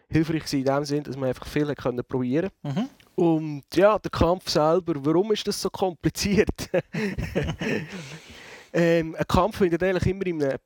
Hilfreich 0.08 0.52
in 0.52 0.64
dem 0.64 0.84
Sinne, 0.84 1.04
dass 1.04 1.16
man 1.16 1.28
einfach 1.28 1.46
viel 1.46 1.72
können 1.76 2.04
probieren 2.04 2.50
Mhm. 2.62 2.88
Und 3.14 3.64
ja, 3.74 3.98
der 3.98 4.10
Kampf 4.10 4.48
selber, 4.48 4.94
warum 4.96 5.30
ist 5.30 5.46
das 5.46 5.60
so 5.60 5.70
kompliziert? 5.70 6.70
ähm, 8.72 9.14
ein 9.14 9.26
Kampf 9.28 9.58
findet 9.58 9.82
eigentlich 9.82 10.06
immer 10.06 10.26
in 10.26 10.42
einem 10.42 10.58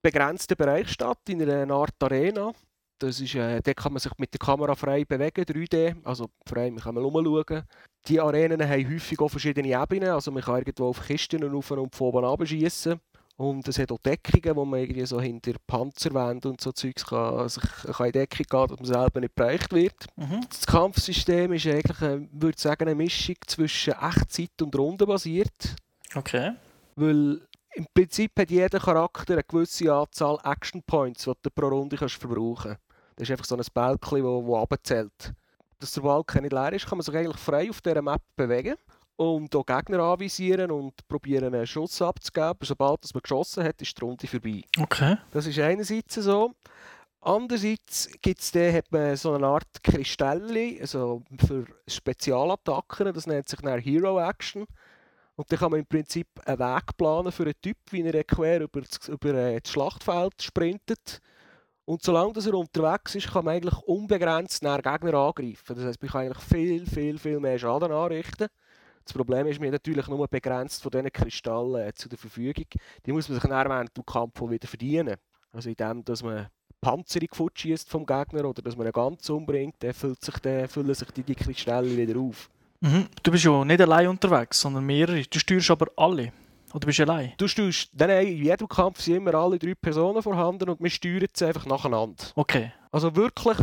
begrenzten 0.00 0.56
Bereich 0.56 0.88
statt, 0.88 1.18
in 1.28 1.42
einer 1.42 1.74
Art 1.74 2.00
Arena. 2.00 2.52
Das 2.98 3.20
ist, 3.20 3.34
äh, 3.34 3.60
dort 3.60 3.76
kann 3.76 3.92
man 3.92 4.00
sich 4.00 4.12
mit 4.16 4.32
der 4.32 4.38
Kamera 4.38 4.74
frei 4.74 5.04
bewegen, 5.04 5.44
3D, 5.44 5.96
also 6.04 6.30
frei, 6.46 6.70
man 6.70 6.80
kann 6.80 6.94
mal 6.94 7.04
rumschauen. 7.04 7.64
Die 8.06 8.20
Arenen 8.20 8.62
haben 8.62 8.88
häufig 8.88 9.18
auch 9.20 9.28
verschiedene 9.28 9.68
Ebenen, 9.68 10.10
also 10.10 10.30
man 10.30 10.42
kann 10.42 10.58
irgendwo 10.58 10.88
auf 10.88 11.06
Kisten 11.06 11.42
rauf 11.42 11.70
und 11.72 11.94
von 11.94 12.08
oben 12.08 12.24
abschießen. 12.24 12.98
Und 13.38 13.68
es 13.68 13.78
hat 13.78 13.92
auch 13.92 13.98
Deckungen, 13.98 14.56
wo 14.56 14.64
man 14.64 14.80
irgendwie 14.80 15.04
so 15.04 15.20
hinter 15.20 15.52
Panzerwänden 15.66 16.52
und 16.52 16.60
so 16.60 16.72
Zeugs 16.72 17.04
kann, 17.04 17.46
sich 17.50 17.62
kann 17.62 18.06
in 18.06 18.12
Deckung 18.12 18.46
gehen, 18.48 18.68
dass 18.68 18.78
man 18.78 18.84
selber 18.86 19.20
nicht 19.20 19.34
bereicht 19.34 19.72
wird. 19.72 20.06
Mhm. 20.16 20.40
Das 20.48 20.66
Kampfsystem 20.66 21.52
ist 21.52 21.66
eigentlich, 21.66 22.00
äh, 22.00 22.26
würde 22.32 22.58
sagen, 22.58 22.84
eine 22.84 22.94
Mischung 22.94 23.36
zwischen 23.46 23.92
Echtzeit 23.92 24.62
und 24.62 24.74
Rundenbasiert. 24.74 25.76
Okay. 26.14 26.52
Weil 26.94 27.42
im 27.74 27.86
Prinzip 27.92 28.32
hat 28.38 28.50
jeder 28.50 28.80
Charakter 28.80 29.34
eine 29.34 29.44
gewisse 29.44 29.92
Anzahl 29.92 30.38
Action 30.42 30.82
Points, 30.82 31.24
die 31.24 31.32
du 31.42 31.50
pro 31.50 31.68
Runde 31.68 31.98
kannst 31.98 32.14
verbrauchen 32.14 32.72
kannst. 32.72 32.85
Das 33.16 33.28
ist 33.28 33.32
einfach 33.32 33.44
so 33.44 33.56
ein 33.56 33.64
Bälkchen, 33.72 34.22
das 34.22 34.24
runterzählt. 34.24 35.32
Dass 35.78 35.92
der 35.92 36.00
Balken 36.02 36.42
nicht 36.42 36.52
leer 36.52 36.72
ist, 36.72 36.86
kann 36.86 36.98
man 36.98 37.04
sich 37.04 37.14
eigentlich 37.14 37.36
frei 37.36 37.68
auf 37.68 37.80
dieser 37.80 38.02
Map 38.02 38.22
bewegen 38.36 38.76
und 39.16 39.54
auch 39.54 39.64
Gegner 39.64 40.00
anvisieren 40.00 40.70
und 40.70 41.06
probieren, 41.08 41.54
einen 41.54 41.66
Schuss 41.66 42.00
abzugeben. 42.00 42.58
Sobald 42.60 43.00
man 43.12 43.22
geschossen 43.22 43.64
hat, 43.64 43.80
ist 43.80 43.98
die 43.98 44.04
Runde 44.04 44.26
vorbei. 44.26 44.62
Okay. 44.78 45.16
Das 45.32 45.46
ist 45.46 45.58
einerseits 45.58 46.14
so. 46.14 46.52
Andererseits 47.20 48.08
gibt's 48.22 48.52
dann, 48.52 48.72
hat 48.72 48.92
man 48.92 49.16
so 49.16 49.32
eine 49.32 49.46
Art 49.46 49.82
Kristall 49.82 50.42
also 50.80 51.22
für 51.46 51.66
Spezialattacken. 51.88 53.12
Das 53.12 53.26
nennt 53.26 53.48
sich 53.48 53.60
dann 53.60 53.80
Hero 53.80 54.20
Action. 54.20 54.66
Und 55.34 55.50
dann 55.50 55.58
kann 55.58 55.70
man 55.70 55.80
im 55.80 55.86
Prinzip 55.86 56.28
einen 56.44 56.58
Weg 56.58 56.96
planen 56.96 57.32
für 57.32 57.42
einen 57.42 57.60
Typ, 57.60 57.76
wie 57.90 58.02
er 58.02 58.24
quer 58.24 58.60
über 58.60 58.80
das, 58.80 59.08
über 59.08 59.34
äh, 59.34 59.60
das 59.60 59.70
Schlachtfeld 59.70 60.40
sprintet. 60.40 61.20
Und 61.86 62.02
solange 62.02 62.32
dass 62.32 62.46
er 62.46 62.54
unterwegs 62.54 63.14
ist, 63.14 63.32
kann 63.32 63.44
man 63.44 63.54
eigentlich 63.54 63.78
unbegrenzt 63.84 64.62
nach 64.62 64.82
Gegner 64.82 65.14
angreifen. 65.14 65.76
Das 65.76 65.84
heißt, 65.84 66.02
man 66.02 66.10
kann 66.10 66.20
eigentlich 66.22 66.44
viel, 66.44 66.86
viel, 66.86 67.18
viel 67.18 67.40
mehr 67.40 67.58
Schaden 67.58 67.92
anrichten. 67.92 68.48
Das 69.04 69.12
Problem 69.12 69.46
ist, 69.46 69.60
man 69.60 69.70
natürlich 69.70 70.08
nur 70.08 70.26
begrenzt 70.26 70.82
von 70.82 70.90
diesen 70.90 71.12
Kristallen 71.12 71.88
äh, 71.88 71.94
zur 71.94 72.10
Verfügung. 72.18 72.66
Die 73.06 73.12
muss 73.12 73.28
man 73.28 73.38
sich 73.38 73.48
dann 73.48 73.70
während 73.70 73.96
dem 73.96 74.04
Kampf 74.04 74.40
wieder 74.42 74.66
verdienen. 74.66 75.14
Also 75.52 75.68
indem, 75.68 76.04
dass 76.04 76.24
man 76.24 76.48
Panzerung 76.80 77.28
futschießt 77.32 77.88
vom 77.88 78.04
Gegner 78.04 78.44
oder 78.46 78.62
dass 78.62 78.76
man 78.76 78.88
ihn 78.88 78.92
ganz 78.92 79.30
umbringt, 79.30 79.76
dann 79.78 79.92
füllt 79.92 80.24
sich, 80.24 80.38
dann 80.40 80.66
füllen 80.66 80.92
sich 80.92 81.10
die, 81.12 81.22
die 81.22 81.36
Kristalle 81.36 81.96
wieder 81.96 82.18
auf. 82.18 82.50
Mhm. 82.80 83.06
Du 83.22 83.30
bist 83.30 83.44
ja 83.44 83.64
nicht 83.64 83.80
allein 83.80 84.08
unterwegs, 84.08 84.60
sondern 84.60 84.84
mehrere. 84.84 85.22
Du 85.22 85.38
steuerst 85.38 85.70
aber 85.70 85.86
alle. 85.96 86.32
Oder 86.76 86.84
bist 86.88 86.98
du 86.98 87.04
allein? 87.04 87.32
Du 87.38 87.48
steuerst, 87.48 87.88
nein, 87.94 88.08
nein, 88.08 88.26
in 88.26 88.44
jedem 88.44 88.68
Kampf 88.68 89.00
sind 89.00 89.16
immer 89.16 89.34
alle 89.34 89.58
drei 89.58 89.74
Personen 89.74 90.22
vorhanden 90.22 90.68
und 90.68 90.78
wir 90.78 90.90
steuern 90.90 91.26
sie 91.32 91.46
einfach 91.46 91.64
nacheinander. 91.64 92.22
Okay. 92.34 92.70
Also 92.90 93.16
wirklich, 93.16 93.56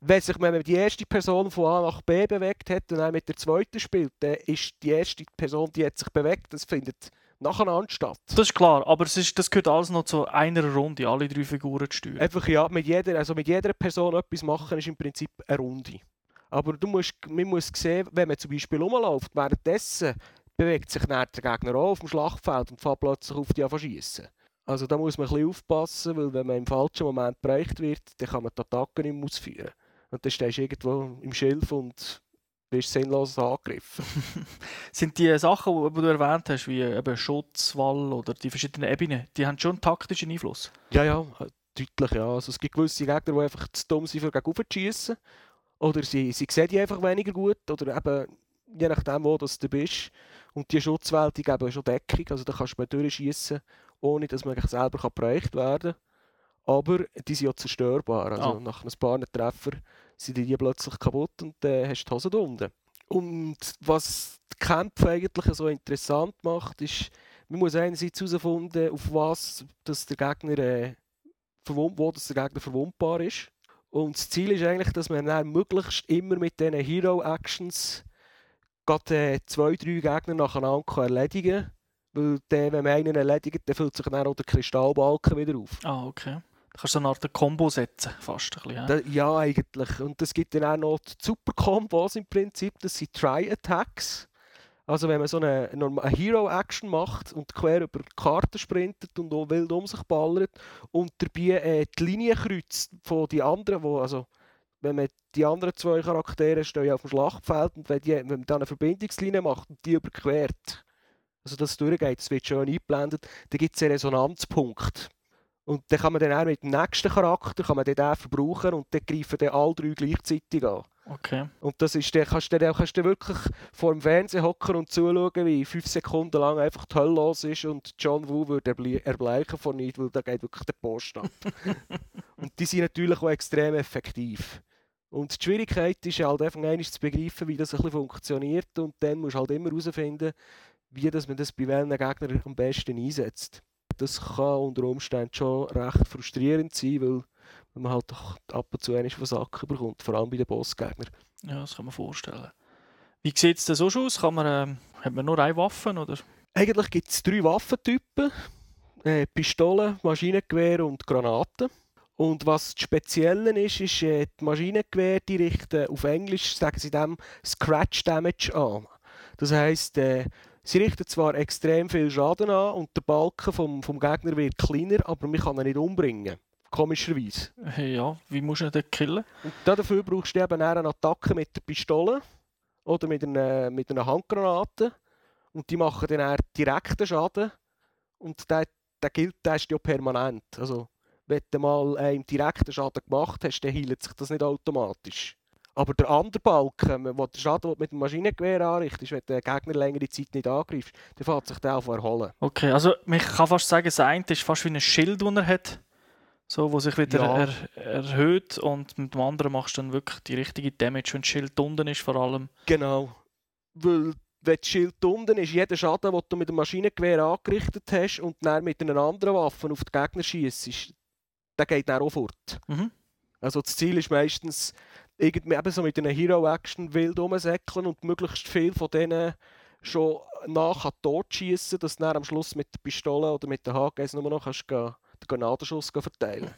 wenn 0.00 0.20
sich 0.20 0.40
wenn 0.40 0.54
man 0.54 0.62
die 0.62 0.74
erste 0.74 1.04
Person 1.04 1.50
von 1.50 1.66
A 1.66 1.82
nach 1.82 2.02
B 2.02 2.24
bewegt 2.24 2.70
hat 2.70 2.84
und 2.92 2.98
dann 2.98 3.10
mit 3.10 3.28
der 3.28 3.34
zweiten 3.34 3.80
spielt, 3.80 4.12
dann 4.20 4.36
ist 4.46 4.74
die 4.80 4.90
erste 4.90 5.24
Person, 5.36 5.70
die 5.74 5.84
hat 5.84 5.98
sich 5.98 6.08
bewegt, 6.10 6.52
das 6.52 6.64
findet 6.64 7.08
nacheinander 7.40 7.90
statt. 7.90 8.18
Das 8.28 8.38
ist 8.38 8.54
klar, 8.54 8.86
aber 8.86 9.06
es 9.06 9.16
ist, 9.16 9.36
das 9.36 9.50
gehört 9.50 9.66
alles 9.66 9.90
noch 9.90 10.04
zu 10.04 10.28
einer 10.28 10.72
Runde, 10.72 11.08
alle 11.08 11.26
drei 11.26 11.42
Figuren 11.42 11.90
zu 11.90 11.96
steuern. 11.96 12.18
Einfach 12.18 12.46
ja, 12.46 12.68
mit 12.68 12.86
jeder, 12.86 13.18
also 13.18 13.34
mit 13.34 13.48
jeder 13.48 13.72
Person 13.72 14.14
etwas 14.14 14.44
machen 14.44 14.78
ist 14.78 14.86
im 14.86 14.96
Prinzip 14.96 15.30
eine 15.48 15.58
Runde. 15.58 15.98
Aber 16.52 16.74
du 16.74 16.86
musst, 16.86 17.14
man 17.28 17.46
muss 17.46 17.72
sehen, 17.74 18.06
wenn 18.12 18.28
man 18.28 18.36
zum 18.36 18.50
Beispiel 18.50 18.80
rumläuft, 18.80 19.34
währenddessen 19.34 20.14
bewegt 20.62 20.90
sich 20.90 21.04
der 21.04 21.26
Gegner 21.26 21.74
auch 21.74 21.90
auf 21.90 21.98
dem 22.00 22.08
Schlachtfeld 22.08 22.70
und 22.70 22.80
fährt 22.80 23.00
plötzlich 23.00 23.36
auf 23.36 23.52
die 23.52 23.64
an 23.64 23.78
schiessen. 23.78 24.28
Also 24.64 24.86
da 24.86 24.96
muss 24.96 25.18
man 25.18 25.26
ein 25.26 25.30
bisschen 25.30 25.48
aufpassen, 25.48 26.16
weil 26.16 26.32
wenn 26.32 26.46
man 26.46 26.56
im 26.58 26.66
falschen 26.66 27.04
Moment 27.04 27.40
bereicht 27.42 27.80
wird, 27.80 28.02
dann 28.18 28.28
kann 28.28 28.42
man 28.44 28.52
die 28.56 28.60
Attacke 28.60 29.02
nicht 29.02 29.14
mehr 29.14 29.24
ausführen. 29.24 29.72
Und 30.10 30.24
dann 30.24 30.30
stehst 30.30 30.58
du 30.58 30.62
irgendwo 30.62 31.18
im 31.20 31.32
Schilf 31.32 31.72
und 31.72 32.22
wirst 32.70 32.92
sinnlos 32.92 33.38
angegriffen. 33.38 34.04
Sind 34.92 35.18
die 35.18 35.36
Sachen, 35.38 35.94
die 35.94 36.00
du 36.00 36.06
erwähnt 36.06 36.48
hast, 36.48 36.68
wie 36.68 36.80
eben 36.80 37.16
Schutzwall 37.16 38.12
oder 38.12 38.34
die 38.34 38.50
verschiedenen 38.50 38.90
Ebenen, 38.90 39.26
die 39.36 39.46
haben 39.46 39.58
schon 39.58 39.72
einen 39.72 39.80
taktischen 39.80 40.30
Einfluss? 40.30 40.70
Ja, 40.90 41.04
ja, 41.04 41.26
deutlich 41.74 42.10
ja. 42.12 42.28
Also 42.28 42.50
es 42.50 42.58
gibt 42.58 42.74
gewisse 42.74 43.04
Gegner, 43.04 43.34
die 43.34 43.40
einfach 43.40 43.66
zu 43.72 43.84
dumm 43.88 44.06
sind, 44.06 44.20
für 44.20 44.30
gegen 44.30 44.54
zu 44.54 44.62
schiessen. 44.72 45.16
Oder 45.80 46.04
sie, 46.04 46.30
sie 46.30 46.46
sehen 46.48 46.68
die 46.68 46.78
einfach 46.78 47.02
weniger 47.02 47.32
gut. 47.32 47.68
Oder 47.68 47.96
eben, 47.96 48.36
je 48.78 48.88
nachdem, 48.88 49.24
wo 49.24 49.36
das 49.36 49.58
du 49.58 49.68
bist. 49.68 50.12
Und 50.54 50.70
die 50.70 50.80
Schutzwelt, 50.80 51.36
die 51.36 51.42
geben 51.42 51.72
schon 51.72 51.84
Deckung. 51.84 52.26
Also 52.30 52.44
da 52.44 52.52
kannst 52.52 52.74
du 52.76 52.82
mal 52.82 52.86
durchschießen, 52.86 53.60
ohne 54.00 54.26
dass 54.26 54.44
man 54.44 54.60
selber 54.60 55.10
bereicht 55.10 55.54
werden 55.54 55.92
kann. 55.92 56.00
Aber 56.64 57.04
die 57.26 57.34
sind 57.34 57.46
ja 57.46 57.54
zerstörbar. 57.54 58.32
Also 58.32 58.42
Ah. 58.58 58.60
nach 58.60 58.84
ein 58.84 58.90
paar 58.98 59.20
Treffer 59.20 59.72
sind 60.16 60.36
die 60.36 60.56
plötzlich 60.56 60.98
kaputt 60.98 61.30
und 61.42 61.54
dann 61.60 61.72
äh, 61.72 61.88
hast 61.88 62.04
du 62.04 62.08
die 62.08 62.14
Hose 62.14 62.28
unten. 62.38 62.70
Und 63.08 63.56
was 63.80 64.38
die 64.52 64.64
Kämpfe 64.64 65.10
eigentlich 65.10 65.54
so 65.54 65.68
interessant 65.68 66.34
macht, 66.42 66.80
ist, 66.82 67.10
man 67.48 67.60
muss 67.60 67.74
einerseits 67.74 68.20
herausfinden, 68.20 68.90
auf 68.90 69.12
was 69.12 69.64
dass 69.84 70.06
der 70.06 70.16
Gegner, 70.16 70.58
äh, 70.58 70.94
wo 71.66 72.12
dass 72.12 72.28
der 72.28 72.42
Gegner 72.44 72.60
verwundbar 72.60 73.20
ist. 73.20 73.48
Und 73.90 74.16
das 74.16 74.30
Ziel 74.30 74.52
ist 74.52 74.62
eigentlich, 74.62 74.92
dass 74.92 75.10
man 75.10 75.26
dann 75.26 75.48
möglichst 75.48 76.08
immer 76.08 76.36
mit 76.36 76.58
diesen 76.58 76.74
Hero-Actions 76.74 78.04
gerade 78.86 79.34
äh, 79.34 79.38
zwei, 79.46 79.76
drei 79.76 80.00
Gegner 80.00 80.34
nacheinander 80.34 80.84
erledigen 80.96 81.62
kann. 81.62 81.70
Weil 82.14 82.38
dann, 82.48 82.72
wenn 82.72 82.84
man 82.84 82.92
einen 82.92 83.14
erledigt, 83.14 83.62
dann 83.64 83.74
füllt 83.74 83.96
sich 83.96 84.06
dann 84.06 84.26
auch 84.26 84.34
der 84.34 84.44
Kristallbalken 84.44 85.36
wieder 85.36 85.56
auf. 85.56 85.78
Ah, 85.82 86.06
okay. 86.06 86.42
Da 86.72 86.78
kannst 86.78 86.94
du 86.94 86.98
eine 86.98 87.08
Art 87.08 87.32
Combo 87.32 87.68
setzen, 87.68 88.12
fast 88.20 88.56
ein 88.56 88.62
bisschen. 88.62 88.76
Ja? 88.76 88.86
Da, 88.86 88.98
ja, 89.08 89.36
eigentlich. 89.36 90.00
Und 90.00 90.20
es 90.20 90.32
gibt 90.32 90.54
dann 90.54 90.64
auch 90.64 90.76
noch 90.76 90.98
die 90.98 91.12
Super-Combos 91.20 92.16
im 92.16 92.26
Prinzip. 92.26 92.74
Das 92.80 92.94
sind 92.94 93.12
Try-Attacks. 93.12 94.28
Also 94.86 95.08
wenn 95.08 95.20
man 95.20 95.28
so 95.28 95.36
eine, 95.36 95.70
eine 95.72 96.02
Hero-Action 96.08 96.88
macht 96.88 97.32
und 97.32 97.54
quer 97.54 97.82
über 97.82 98.00
die 98.00 98.16
Karte 98.16 98.58
sprintet 98.58 99.16
und 99.18 99.32
auch 99.32 99.48
wild 99.48 99.70
um 99.70 99.86
sich 99.86 100.02
ballert 100.02 100.50
und 100.90 101.12
dabei 101.18 101.60
äh, 101.60 101.86
die 101.98 102.04
Linie 102.04 102.34
kreuzt 102.34 102.90
von 103.04 103.26
die 103.28 103.42
anderen, 103.42 103.82
wo, 103.82 104.00
also 104.00 104.26
wenn 104.82 104.96
man 104.96 105.08
die 105.34 105.44
anderen 105.44 105.74
zwei 105.74 106.02
Charaktere 106.02 106.64
stehen 106.64 106.92
auf 106.92 107.02
dem 107.02 107.10
Schlachtfeld 107.10 107.76
und 107.76 107.88
wenn, 107.88 108.00
die, 108.00 108.12
wenn 108.12 108.26
man 108.26 108.46
dann 108.46 108.58
eine 108.58 108.66
Verbindungslinie 108.66 109.40
macht 109.40 109.70
und 109.70 109.78
die 109.84 109.92
überquert, 109.92 110.84
also 111.44 111.56
das 111.56 111.76
durchgeht, 111.76 112.18
das 112.18 112.30
wird 112.30 112.46
schön 112.46 112.68
eingeblendet, 112.68 113.26
dann 113.50 113.58
gibt 113.58 113.76
es 113.76 113.82
einen 113.82 113.92
Resonanzpunkt. 113.92 115.08
Und 115.64 115.84
dann 115.88 116.00
kann 116.00 116.12
man 116.12 116.20
dann 116.20 116.32
auch 116.32 116.44
mit 116.44 116.62
dem 116.62 116.70
nächsten 116.70 117.08
Charakter 117.08 117.62
kann 117.62 117.76
man 117.76 117.84
den 117.84 117.94
verbrauchen 117.94 118.74
und 118.74 118.86
dann 118.90 119.00
greifen 119.06 119.38
dann 119.38 119.50
alle 119.50 119.74
drei 119.74 119.94
gleichzeitig 119.94 120.64
an. 120.64 120.82
Okay. 121.04 121.48
Und 121.60 121.74
das 121.78 121.94
ist, 121.94 122.14
dann 122.14 122.24
kannst 122.24 122.52
du 122.52 122.58
dann, 122.58 122.74
kannst 122.74 122.96
du 122.96 123.04
wirklich 123.04 123.38
vor 123.72 123.92
dem 123.92 124.00
Fernseher 124.00 124.42
hocken 124.42 124.76
und 124.76 124.90
zuschauen, 124.90 125.46
wie 125.46 125.64
fünf 125.64 125.86
Sekunden 125.86 126.40
lang 126.40 126.58
einfach 126.58 126.84
die 126.84 126.94
Hölle 126.94 127.14
los 127.14 127.44
ist 127.44 127.64
und 127.64 127.90
John 127.98 128.28
Woo 128.28 128.46
würde 128.46 128.72
erble- 128.72 129.04
erbleichen 129.04 129.58
von 129.58 129.76
nichts, 129.76 129.98
weil 129.98 130.10
da 130.10 130.20
geht 130.20 130.42
wirklich 130.42 130.64
der 130.64 130.74
Post 130.74 131.16
ab. 131.16 131.30
und 132.36 132.52
die 132.58 132.66
sind 132.66 132.80
natürlich 132.80 133.20
auch 133.20 133.30
extrem 133.30 133.74
effektiv. 133.74 134.62
Und 135.12 135.38
die 135.38 135.44
Schwierigkeit 135.44 136.04
ist 136.06 136.20
halt 136.20 136.40
einfach 136.40 136.58
einmal 136.58 136.80
zu 136.80 136.98
begreifen, 136.98 137.46
wie 137.46 137.56
das 137.58 137.74
ein 137.74 137.76
bisschen 137.76 137.92
funktioniert 137.92 138.78
und 138.78 138.94
dann 139.00 139.18
musst 139.18 139.34
du 139.34 139.40
halt 139.40 139.50
immer 139.50 139.68
herausfinden, 139.68 140.32
wie 140.90 141.10
dass 141.10 141.28
man 141.28 141.36
das 141.36 141.52
bei 141.52 141.66
welchen 141.66 141.90
Gegnern 141.90 142.42
am 142.46 142.54
besten 142.54 142.96
einsetzt. 142.96 143.62
Das 143.98 144.18
kann 144.18 144.56
unter 144.56 144.84
Umständen 144.84 145.34
schon 145.34 145.68
recht 145.68 146.08
frustrierend 146.08 146.74
sein, 146.74 147.02
weil 147.02 147.22
man 147.74 147.92
halt 147.92 148.10
doch 148.10 148.38
ab 148.52 148.68
und 148.70 148.82
zu 148.82 148.94
einmal 148.94 149.12
was 149.18 149.28
Sack 149.28 149.68
bekommt, 149.68 150.02
vor 150.02 150.14
allem 150.14 150.30
bei 150.30 150.38
den 150.38 150.46
Bossgegnern. 150.46 151.10
Ja, 151.42 151.60
das 151.60 151.76
kann 151.76 151.84
man 151.84 151.92
vorstellen. 151.92 152.50
Wie 153.22 153.34
sieht 153.36 153.58
es 153.58 153.66
denn 153.66 153.76
so 153.76 153.90
schon 153.90 154.06
aus? 154.06 154.18
Kann 154.18 154.32
man, 154.32 154.46
ähm, 154.46 154.78
hat 155.02 155.12
man 155.12 155.26
nur 155.26 155.38
eine 155.38 155.54
Waffe? 155.54 155.90
Oder? 155.90 156.16
Eigentlich 156.54 156.88
gibt 156.88 157.10
es 157.10 157.22
drei 157.22 157.44
Waffentypen: 157.44 158.32
äh, 159.04 159.26
Pistole, 159.26 159.98
Maschinengewehr 160.02 160.86
und 160.86 161.06
Granaten. 161.06 161.68
Und 162.16 162.46
was 162.46 162.74
das 162.74 162.82
Spezielle 162.82 163.58
ist, 163.58 163.80
ist, 163.80 164.02
äh, 164.02 164.26
die 164.38 164.44
Maschinengewehr 164.44 165.20
die 165.28 165.36
richten 165.36 165.86
auf 165.86 166.04
Englisch, 166.04 166.56
sagen 166.56 166.78
sie 166.78 166.90
dem, 166.90 167.16
Scratch 167.44 168.04
Damage 168.04 168.54
an. 168.54 168.86
Das 169.38 169.52
heisst, 169.52 169.98
äh, 169.98 170.26
sie 170.62 170.78
richten 170.78 171.06
zwar 171.06 171.34
extrem 171.34 171.88
viel 171.88 172.10
Schaden 172.10 172.50
an 172.50 172.74
und 172.74 172.90
der 172.96 173.00
Balken 173.02 173.52
vom, 173.52 173.82
vom 173.82 173.98
Gegner 173.98 174.36
wird 174.36 174.58
kleiner, 174.58 175.08
aber 175.08 175.26
man 175.26 175.40
kann 175.40 175.56
ihn 175.56 175.64
nicht 175.64 175.76
umbringen. 175.76 176.36
Komischerweise. 176.70 177.50
Ja, 177.76 178.16
wie 178.28 178.40
musst 178.40 178.62
du 178.62 178.66
ihn 178.66 178.72
denn 178.72 178.90
killen? 178.90 179.24
Und 179.44 179.52
dafür 179.64 180.02
brauchst 180.02 180.34
du 180.34 180.40
eben 180.42 180.62
eine 180.62 180.88
Attacke 180.88 181.34
mit 181.34 181.54
der 181.54 181.60
Pistole 181.60 182.22
oder 182.84 183.08
mit 183.08 183.22
einer, 183.22 183.70
mit 183.70 183.90
einer 183.90 184.06
Handgranate. 184.06 184.92
Und 185.52 185.68
die 185.68 185.76
machen 185.76 186.08
dann 186.08 186.38
direkten 186.56 187.06
Schaden. 187.06 187.52
Und 188.16 188.48
der, 188.50 188.64
der 189.02 189.10
gilt, 189.10 189.36
der 189.44 189.56
ist 189.56 189.70
ja 189.70 189.76
permanent. 189.76 190.44
Also, 190.56 190.88
wenn 191.26 191.40
du 191.50 191.58
mal 191.58 191.96
einen 191.98 192.26
direkten 192.26 192.72
Schaden 192.72 193.02
gemacht 193.08 193.44
hast, 193.44 193.60
dann 193.60 193.72
heilt 193.72 194.02
sich 194.02 194.12
das 194.14 194.30
nicht 194.30 194.42
automatisch. 194.42 195.36
Aber 195.74 195.94
der 195.94 196.10
andere 196.10 196.40
Balken, 196.40 197.16
wo 197.16 197.26
der 197.26 197.38
Schaden 197.40 197.70
den 197.70 197.74
du 197.76 197.80
mit 197.82 197.92
dem 197.92 197.98
Maschinengewehr 197.98 198.60
anrichtest, 198.60 199.12
wenn 199.12 199.20
den 199.26 199.40
Gegner 199.40 199.72
längere 199.74 200.08
Zeit 200.08 200.34
nicht 200.34 200.46
angreifst, 200.46 200.92
dann 201.16 201.24
fängt 201.24 201.46
sich 201.46 201.58
der 201.60 201.76
auf 201.78 201.86
erholen. 201.86 202.32
Okay, 202.40 202.70
also 202.70 202.92
man 203.06 203.20
kann 203.20 203.46
fast 203.46 203.68
sagen, 203.68 203.86
das 203.86 203.98
eine 204.00 204.24
ist 204.28 204.42
fast 204.42 204.64
wie 204.66 204.68
ein 204.68 204.80
Schild, 204.80 205.22
das 205.22 205.34
er 205.34 205.46
hat. 205.46 205.80
So, 206.46 206.70
wo 206.70 206.78
sich 206.80 206.98
wieder 206.98 207.20
Ja. 207.20 207.38
er, 207.76 207.82
erhöht 207.82 208.58
und 208.58 208.98
mit 208.98 209.14
dem 209.14 209.20
anderen 209.22 209.52
machst 209.52 209.78
du 209.78 209.80
dann 209.82 209.94
wirklich 209.94 210.20
die 210.20 210.34
richtige 210.34 210.70
Damage, 210.70 211.14
wenn 211.14 211.22
das 211.22 211.28
Schild 211.28 211.58
unten 211.58 211.88
ist 211.88 212.02
vor 212.02 212.16
allem. 212.16 212.50
Genau. 212.66 213.16
Weil, 213.72 214.12
wenn 214.42 214.56
das 214.60 214.68
Schild 214.68 215.02
unten 215.02 215.38
ist, 215.38 215.52
jeder 215.54 215.76
Schaden, 215.78 216.12
den 216.12 216.20
du 216.28 216.36
mit 216.36 216.50
dem 216.50 216.56
Maschinengewehr 216.56 217.22
angerichtet 217.22 217.84
hast 217.90 218.20
und 218.20 218.36
dann 218.42 218.64
mit 218.64 218.82
einer 218.82 218.98
anderen 218.98 219.34
Waffe 219.34 219.70
auf 219.70 219.82
den 219.84 220.02
Gegner 220.02 220.22
schießt, 220.22 220.92
der 221.58 221.66
geht 221.66 221.88
dann 221.88 222.02
auch 222.02 222.10
fort. 222.10 222.60
Mhm. 222.66 222.90
Also 223.40 223.60
das 223.60 223.76
Ziel 223.76 223.98
ist 223.98 224.10
meistens, 224.10 224.72
irgendwie 225.18 225.54
eben 225.54 225.70
so 225.70 225.82
mit 225.82 225.98
einer 225.98 226.10
Hero-Action 226.10 226.94
wild 226.94 227.18
rumsäckeln 227.18 227.86
und 227.86 228.02
möglichst 228.04 228.48
viel 228.48 228.72
von 228.72 228.88
denen 228.88 229.34
schon 229.82 230.18
nach 230.46 230.90
tot 231.02 231.26
schießen, 231.30 231.78
dass 231.78 231.96
du 231.96 232.04
dann 232.04 232.16
am 232.16 232.24
Schluss 232.24 232.54
mit 232.54 232.68
der 232.72 232.78
Pistole 232.82 233.32
oder 233.32 233.48
mit 233.48 233.66
der 233.66 233.74
HGS 233.74 234.14
nur 234.14 234.30
noch 234.30 234.44
kannst 234.44 234.66
gehen, 234.66 234.94
den 235.20 235.26
Granatenschuss 235.28 235.90
verteilen 235.90 236.50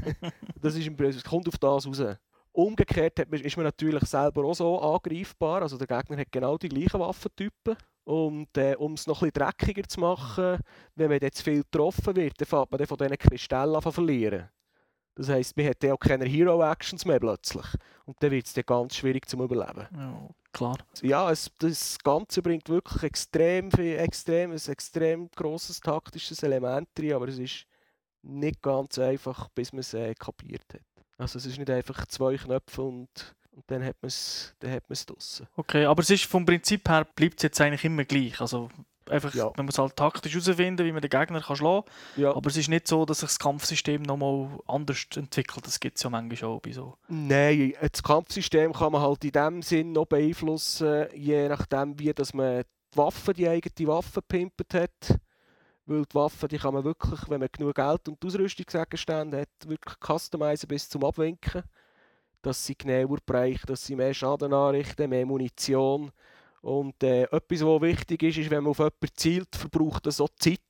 Das 0.60 0.74
ist 0.74 0.86
im 0.86 0.96
Prinzip, 0.96 1.24
kommt 1.24 1.48
auf 1.48 1.58
das 1.58 1.86
raus. 1.86 2.16
Umgekehrt 2.52 3.18
ist 3.18 3.56
man 3.56 3.64
natürlich 3.64 4.02
selber 4.04 4.44
auch 4.44 4.54
so 4.54 4.80
angreifbar. 4.80 5.62
Also 5.62 5.78
der 5.78 5.86
Gegner 5.86 6.18
hat 6.18 6.32
genau 6.32 6.58
die 6.58 6.68
gleichen 6.68 7.00
Waffentypen. 7.00 7.76
Und 8.08 8.56
äh, 8.56 8.74
um 8.78 8.94
es 8.94 9.06
noch 9.06 9.20
ein 9.20 9.30
bisschen 9.30 9.44
dreckiger 9.44 9.86
zu 9.86 10.00
machen, 10.00 10.58
wenn 10.94 11.10
man 11.10 11.18
jetzt 11.20 11.42
viel 11.42 11.62
getroffen 11.62 12.16
wird, 12.16 12.40
dann 12.40 12.46
fängt 12.46 12.70
man 12.70 12.78
dann 12.78 12.86
von 12.86 12.96
diesen 12.96 13.18
Kristallen 13.18 13.76
an 13.76 13.92
verlieren. 13.92 14.48
Das 15.14 15.28
heisst, 15.28 15.54
man 15.58 15.66
hat 15.66 15.82
dann 15.82 15.90
auch 15.90 15.98
keine 15.98 16.24
Hero-Actions 16.24 17.04
mehr 17.04 17.20
plötzlich. 17.20 17.66
Und 18.06 18.16
dann 18.22 18.30
wird 18.30 18.46
es 18.46 18.54
dann 18.54 18.64
ganz 18.64 18.96
schwierig 18.96 19.28
zum 19.28 19.42
Überleben. 19.42 19.88
Ja, 19.94 20.26
klar. 20.52 20.78
Ja, 21.02 21.30
es, 21.30 21.50
das 21.58 21.98
Ganze 21.98 22.40
bringt 22.40 22.70
wirklich 22.70 23.02
extrem 23.02 23.70
viel, 23.70 23.98
extrem, 23.98 24.52
ein 24.52 24.68
extrem 24.68 25.28
grosses 25.32 25.78
taktisches 25.78 26.42
Element 26.42 26.88
rein, 26.98 27.12
aber 27.12 27.28
es 27.28 27.38
ist 27.38 27.66
nicht 28.22 28.62
ganz 28.62 28.98
einfach, 28.98 29.50
bis 29.50 29.74
man 29.74 29.80
es 29.80 29.92
äh, 29.92 30.14
kapiert 30.14 30.64
hat. 30.72 31.04
Also 31.18 31.36
es 31.36 31.44
ist 31.44 31.58
nicht 31.58 31.68
einfach 31.68 32.06
zwei 32.06 32.38
Knöpfe 32.38 32.80
und, 32.80 33.36
und 33.58 33.64
dann 33.70 33.84
hat 33.84 33.96
man 34.00 34.06
es 34.08 34.54
draussen. 35.06 35.48
Okay, 35.56 35.84
aber 35.84 36.00
es 36.02 36.10
ist 36.10 36.24
vom 36.26 36.46
Prinzip 36.46 36.88
her 36.88 37.04
bleibt 37.16 37.38
es 37.38 37.42
jetzt 37.42 37.60
eigentlich 37.60 37.84
immer 37.84 38.04
gleich. 38.04 38.40
Also 38.40 38.68
einfach, 39.10 39.34
Ja. 39.34 39.50
man 39.56 39.66
muss 39.66 39.78
halt 39.78 39.96
taktisch 39.96 40.32
herausfinden, 40.32 40.86
wie 40.86 40.92
man 40.92 41.02
den 41.02 41.10
Gegner 41.10 41.40
kann 41.40 41.56
schlagen 41.56 41.84
kann. 42.14 42.22
Ja. 42.22 42.36
Aber 42.36 42.48
es 42.48 42.56
ist 42.56 42.68
nicht 42.68 42.86
so, 42.86 43.04
dass 43.04 43.18
sich 43.20 43.30
das 43.30 43.38
Kampfsystem 43.40 44.02
nochmal 44.02 44.48
anders 44.68 45.06
entwickelt. 45.16 45.66
Das 45.66 45.80
gibt 45.80 45.96
es 45.96 46.04
ja 46.04 46.10
manchmal 46.10 46.50
auch 46.52 46.60
bei 46.60 46.70
so. 46.72 46.96
Nein, 47.08 47.74
das 47.80 48.00
Kampfsystem 48.02 48.72
kann 48.72 48.92
man 48.92 49.02
halt 49.02 49.24
in 49.24 49.32
dem 49.32 49.62
Sinn 49.62 49.90
noch 49.92 50.06
beeinflussen, 50.06 51.06
je 51.14 51.48
nachdem, 51.48 51.98
wie 51.98 52.12
dass 52.14 52.32
man 52.32 52.62
die 52.94 52.96
Waffe, 52.98 53.32
die 53.34 53.48
eigene 53.48 53.88
Waffe 53.88 54.22
pimpert 54.22 54.72
hat. 54.74 55.18
Weil 55.86 56.04
die 56.04 56.14
Waffen, 56.14 56.48
die 56.48 56.58
kann 56.58 56.74
man 56.74 56.84
wirklich, 56.84 57.20
wenn 57.28 57.40
man 57.40 57.48
genug 57.50 57.74
Geld 57.74 58.08
und 58.08 58.22
Ausrüstungsgegenstände 58.24 59.40
hat, 59.40 59.48
wirklich 59.66 59.96
customizen 60.06 60.68
bis 60.68 60.88
zum 60.88 61.02
Abwinken. 61.02 61.62
Dass 62.42 62.64
sie 62.64 62.76
genauer 62.76 63.18
bereichen, 63.24 63.66
dass 63.66 63.84
sie 63.84 63.96
mehr 63.96 64.14
Schaden 64.14 64.52
anrichten, 64.52 65.10
mehr 65.10 65.26
Munition. 65.26 66.10
Und 66.60 67.02
äh, 67.02 67.22
etwas, 67.24 67.62
was 67.62 67.80
wichtig 67.82 68.22
ist, 68.22 68.38
ist, 68.38 68.50
wenn 68.50 68.62
man 68.62 68.70
auf 68.70 68.78
jemanden 68.78 69.08
zielt, 69.14 69.54
verbraucht 69.54 70.06
das 70.06 70.20
auch 70.20 70.28
Zeit. 70.38 70.60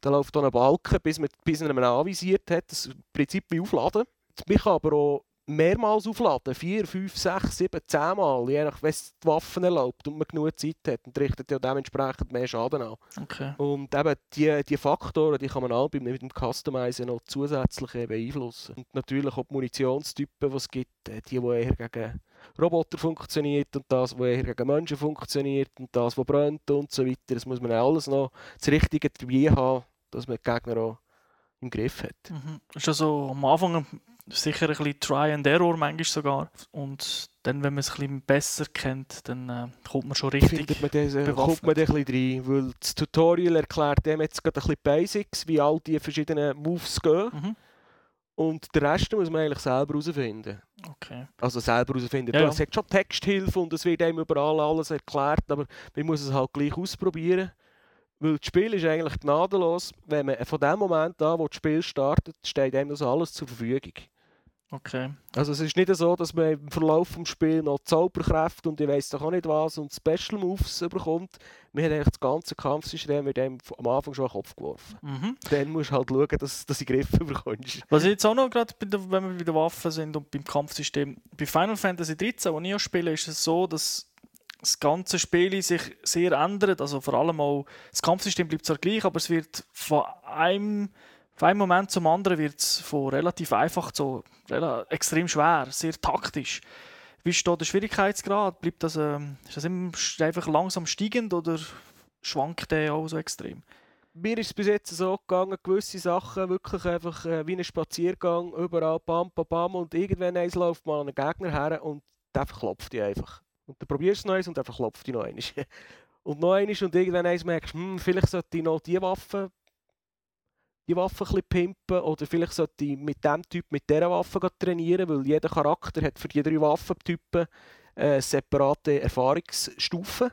Da 0.00 0.10
läuft 0.10 0.34
dann 0.36 0.44
ein 0.44 0.50
Balken, 0.50 0.98
bis 1.02 1.18
man, 1.18 1.28
bis 1.44 1.60
man 1.60 1.76
ihn 1.76 1.84
anvisiert 1.84 2.50
hat. 2.50 2.70
Das 2.70 2.86
ist 2.86 2.94
im 2.94 3.02
Prinzip 3.12 3.44
wie 3.50 3.60
Aufladen. 3.60 4.04
Man 4.46 4.58
kann 4.58 4.72
aber 4.72 4.92
auch 4.92 5.24
mehrmals 5.46 6.06
aufladen. 6.06 6.54
Vier, 6.54 6.86
fünf, 6.86 7.16
sechs, 7.16 7.58
sieben, 7.58 7.80
zehn 7.86 8.16
Mal. 8.16 8.48
Je 8.48 8.64
nach, 8.64 8.82
wenn 8.82 8.90
es 8.90 9.14
die 9.22 9.26
Waffen 9.26 9.64
erlaubt 9.64 10.08
und 10.08 10.18
man 10.18 10.26
genug 10.28 10.58
Zeit 10.58 10.76
hat. 10.86 11.00
Und 11.06 11.18
richtet 11.18 11.50
ja 11.50 11.58
dementsprechend 11.58 12.32
mehr 12.32 12.46
Schaden 12.46 12.82
an. 12.82 12.94
Okay. 13.20 13.54
Und 13.58 13.94
eben 13.94 14.14
die, 14.32 14.62
die 14.64 14.76
Faktoren, 14.76 15.38
die 15.38 15.48
kann 15.48 15.62
man 15.62 15.72
alle 15.72 15.88
mit 15.92 16.22
dem 16.22 16.30
Customizen 16.30 17.06
noch 17.06 17.20
zusätzlich 17.24 18.08
beeinflussen. 18.08 18.74
Und 18.76 18.94
natürlich 18.94 19.36
auch 19.36 19.44
die 19.44 19.54
Munitionstypen, 19.54 20.50
die 20.50 20.56
es 20.56 20.68
gibt. 20.68 21.08
äh, 21.08 21.20
Die, 21.28 21.40
die 21.40 21.46
eher 21.46 21.88
gegen 21.88 22.20
Roboter 22.60 22.98
funktioniert 22.98 23.74
und 23.76 23.84
das, 23.88 24.18
was 24.18 24.26
eher 24.26 24.42
gegen 24.44 24.66
Menschen 24.66 24.96
funktioniert 24.96 25.70
und 25.78 25.88
das, 25.92 26.16
was 26.16 26.26
brennt 26.26 26.70
und 26.70 26.90
so 26.90 27.04
weiter. 27.04 27.34
Das 27.34 27.46
muss 27.46 27.60
man 27.60 27.72
alles 27.72 28.06
noch 28.06 28.30
das 28.58 28.68
Richtige 28.68 29.10
dabei 29.10 29.50
haben, 29.50 29.84
dass 30.10 30.26
man 30.26 30.36
die 30.36 30.50
Gegner 30.50 30.76
auch 30.76 30.98
im 31.60 31.70
Griff 31.70 32.02
hat. 32.02 32.30
Mhm. 32.30 32.60
Ist 32.74 32.88
also 32.88 33.28
am 33.30 33.44
Anfang 33.44 33.86
sicher 34.26 34.68
ein 34.68 34.76
bisschen 34.76 35.00
Try 35.00 35.32
and 35.32 35.46
Error 35.46 35.76
manchmal 35.76 36.04
sogar. 36.04 36.50
Und 36.70 37.28
dann, 37.42 37.62
wenn 37.62 37.74
man 37.74 37.80
es 37.80 37.90
ein 37.90 37.96
bisschen 37.96 38.22
besser 38.22 38.64
kennt, 38.72 39.28
dann 39.28 39.48
äh, 39.48 39.66
kommt 39.88 40.06
man 40.06 40.14
schon 40.14 40.30
richtig. 40.30 40.66
Findet 40.66 40.80
man 40.80 40.90
das, 40.90 41.14
äh, 41.14 41.32
kommt 41.32 41.62
man 41.62 41.74
dann 41.74 41.86
ein 41.86 42.04
bisschen 42.04 42.42
rein, 42.42 42.46
weil 42.46 42.72
das 42.80 42.94
Tutorial 42.94 43.56
erklärt 43.56 44.04
dem 44.06 44.20
jetzt 44.20 44.42
gerade 44.42 44.60
ein 44.60 44.62
bisschen 44.62 44.76
Basics, 44.82 45.46
wie 45.46 45.60
all 45.60 45.78
die 45.80 45.98
verschiedenen 45.98 46.56
Moves 46.56 47.00
gehen. 47.00 47.30
Mhm. 47.32 47.56
Und 48.36 48.74
den 48.74 48.84
Rest 48.84 49.12
muss 49.12 49.30
man 49.30 49.42
eigentlich 49.42 49.60
selber 49.60 49.94
herausfinden. 49.94 50.60
Okay. 50.88 51.28
Also 51.40 51.60
selber 51.60 51.94
herausfinden. 51.94 52.34
Ja, 52.34 52.40
ja. 52.40 52.48
Es 52.48 52.58
hat 52.58 52.74
schon 52.74 52.86
Texthilfe 52.86 53.60
und 53.60 53.72
es 53.72 53.84
wird 53.84 54.02
einem 54.02 54.18
überall 54.18 54.58
alles 54.58 54.90
erklärt, 54.90 55.48
aber 55.48 55.66
man 55.94 56.06
muss 56.06 56.22
es 56.22 56.32
halt 56.32 56.52
gleich 56.52 56.76
ausprobieren. 56.76 57.52
Weil 58.18 58.38
das 58.38 58.46
Spiel 58.46 58.74
ist 58.74 58.84
eigentlich 58.84 59.20
gnadenlos. 59.20 59.92
Wenn 60.06 60.26
man 60.26 60.44
von 60.44 60.58
dem 60.58 60.78
Moment 60.78 61.20
an, 61.22 61.38
wo 61.38 61.46
das 61.46 61.56
Spiel 61.56 61.82
startet, 61.82 62.34
steht 62.42 62.74
einem 62.74 62.90
das 62.90 63.02
alles 63.02 63.32
zur 63.32 63.46
Verfügung. 63.46 63.92
Okay. 64.74 65.10
Also 65.36 65.52
es 65.52 65.60
ist 65.60 65.76
nicht 65.76 65.94
so, 65.94 66.16
dass 66.16 66.34
man 66.34 66.54
im 66.54 66.68
Verlauf 66.68 67.14
des 67.14 67.28
Spiels 67.28 67.64
noch 67.64 67.78
Zauberkräfte 67.84 68.68
und 68.68 68.80
ich 68.80 68.88
weiß 68.88 69.10
doch 69.10 69.22
auch 69.22 69.30
nicht 69.30 69.46
was 69.46 69.78
und 69.78 69.92
Special 69.92 70.40
Moves 70.40 70.80
bekommt. 70.90 71.30
Man 71.72 71.84
hat 71.84 71.92
eigentlich 71.92 72.08
das 72.08 72.18
ganze 72.20 72.56
Kampfsystem 72.56 73.24
mit 73.24 73.36
dem 73.36 73.58
am 73.78 73.86
Anfang 73.86 74.14
schon 74.14 74.24
an 74.24 74.30
den 74.30 74.32
Kopf 74.32 74.56
geworfen. 74.56 74.98
Mhm. 75.00 75.36
Dann 75.48 75.70
musst 75.70 75.90
du 75.90 75.94
halt 75.94 76.08
schauen, 76.08 76.26
dass, 76.40 76.66
dass 76.66 76.78
du 76.78 76.84
in 76.84 76.88
den 76.88 77.06
Griff 77.06 77.18
bekommst. 77.20 77.82
Was 77.88 78.02
ich 78.02 78.10
jetzt 78.10 78.26
auch 78.26 78.34
noch 78.34 78.50
gerade, 78.50 78.74
wenn 78.80 79.10
wir 79.10 79.20
bei 79.20 79.44
den 79.44 79.54
Waffen 79.54 79.92
sind 79.92 80.16
und 80.16 80.28
beim 80.32 80.42
Kampfsystem, 80.42 81.18
bei 81.36 81.46
Final 81.46 81.76
Fantasy 81.76 82.16
13, 82.16 82.52
wo 82.52 82.60
ich 82.60 82.74
auch 82.74 82.80
spiele, 82.80 83.12
ist 83.12 83.28
es 83.28 83.44
so, 83.44 83.68
dass 83.68 84.08
das 84.58 84.80
ganze 84.80 85.18
Spiel 85.20 85.62
sich 85.62 85.82
sehr 86.02 86.32
ändert. 86.32 86.80
Also 86.80 87.00
vor 87.00 87.14
allem 87.14 87.40
auch, 87.40 87.64
das 87.90 88.02
Kampfsystem 88.02 88.48
bleibt 88.48 88.66
zwar 88.66 88.78
gleich, 88.78 89.04
aber 89.04 89.18
es 89.18 89.30
wird 89.30 89.64
von 89.72 90.02
einem, 90.24 90.90
von 91.36 91.48
einem 91.48 91.58
Moment 91.58 91.90
zum 91.90 92.06
anderen 92.06 92.38
wird 92.38 92.60
es 92.60 92.80
von 92.80 93.08
relativ 93.08 93.52
einfach 93.52 93.90
zu 93.92 94.22
extrem 94.88 95.26
schwer, 95.26 95.66
sehr 95.70 95.92
taktisch. 95.92 96.60
Wie 97.24 97.30
ist 97.30 97.46
da 97.46 97.56
der 97.56 97.64
Schwierigkeitsgrad? 97.64 98.60
Bleibt 98.60 98.82
das, 98.82 98.96
ähm, 98.96 99.38
ist 99.48 99.56
das 99.56 99.64
immer 99.64 99.90
einfach 100.20 100.46
langsam 100.46 100.86
steigend 100.86 101.32
oder 101.32 101.58
schwankt 102.20 102.70
der 102.70 102.92
auch 102.94 103.08
so 103.08 103.16
extrem? 103.16 103.62
Mir 104.12 104.38
ist 104.38 104.48
es 104.48 104.54
bis 104.54 104.68
jetzt 104.68 104.96
so 104.96 105.16
gegangen, 105.16 105.56
gewisse 105.62 105.98
Sachen 105.98 106.48
wirklich 106.48 106.84
einfach 106.84 107.24
äh, 107.26 107.44
wie 107.46 107.56
ein 107.56 107.64
Spaziergang, 107.64 108.52
überall 108.52 109.00
bam, 109.00 109.30
bam, 109.34 109.46
bam 109.48 109.74
und 109.74 109.92
irgendwann 109.94 110.36
eins 110.36 110.54
läuft 110.54 110.86
mal 110.86 111.00
einen 111.00 111.14
Gegner 111.14 111.50
her 111.50 111.82
und 111.82 112.02
der 112.32 112.46
verklopft 112.46 112.92
dich 112.92 113.02
einfach. 113.02 113.42
Und 113.66 113.80
dann 113.80 113.88
probierst 113.88 114.24
du 114.24 114.28
noch 114.28 114.34
eins 114.34 114.46
und 114.46 114.56
der 114.56 114.64
verklopft 114.64 115.06
dich 115.06 115.14
noch 115.14 115.24
einmal. 115.24 115.42
und 116.22 116.40
noch 116.40 116.52
eins 116.52 116.82
und 116.82 116.94
irgendwann 116.94 117.26
eins 117.26 117.44
merkst 117.44 117.74
hm, 117.74 117.98
vielleicht 117.98 118.28
sollte 118.28 118.58
ich 118.58 118.62
noch 118.62 118.78
die 118.80 119.00
Waffe 119.00 119.50
die 120.88 120.96
Waffe 120.96 121.24
ein 121.34 121.42
pimpen 121.48 122.00
oder 122.00 122.26
vielleicht 122.26 122.52
sollte 122.52 122.84
ich 122.84 122.98
mit 122.98 123.24
dem 123.24 123.42
Typ 123.48 123.64
mit 123.70 123.88
dieser 123.88 124.10
Waffe 124.10 124.40
trainieren, 124.58 125.08
weil 125.08 125.26
jeder 125.26 125.48
Charakter 125.48 126.02
hat 126.02 126.18
für 126.18 126.28
die 126.28 126.42
drei 126.42 126.60
Waffentypen 126.60 127.46
äh, 127.94 128.20
separate 128.20 129.00
Erfahrungsstufen, 129.00 130.30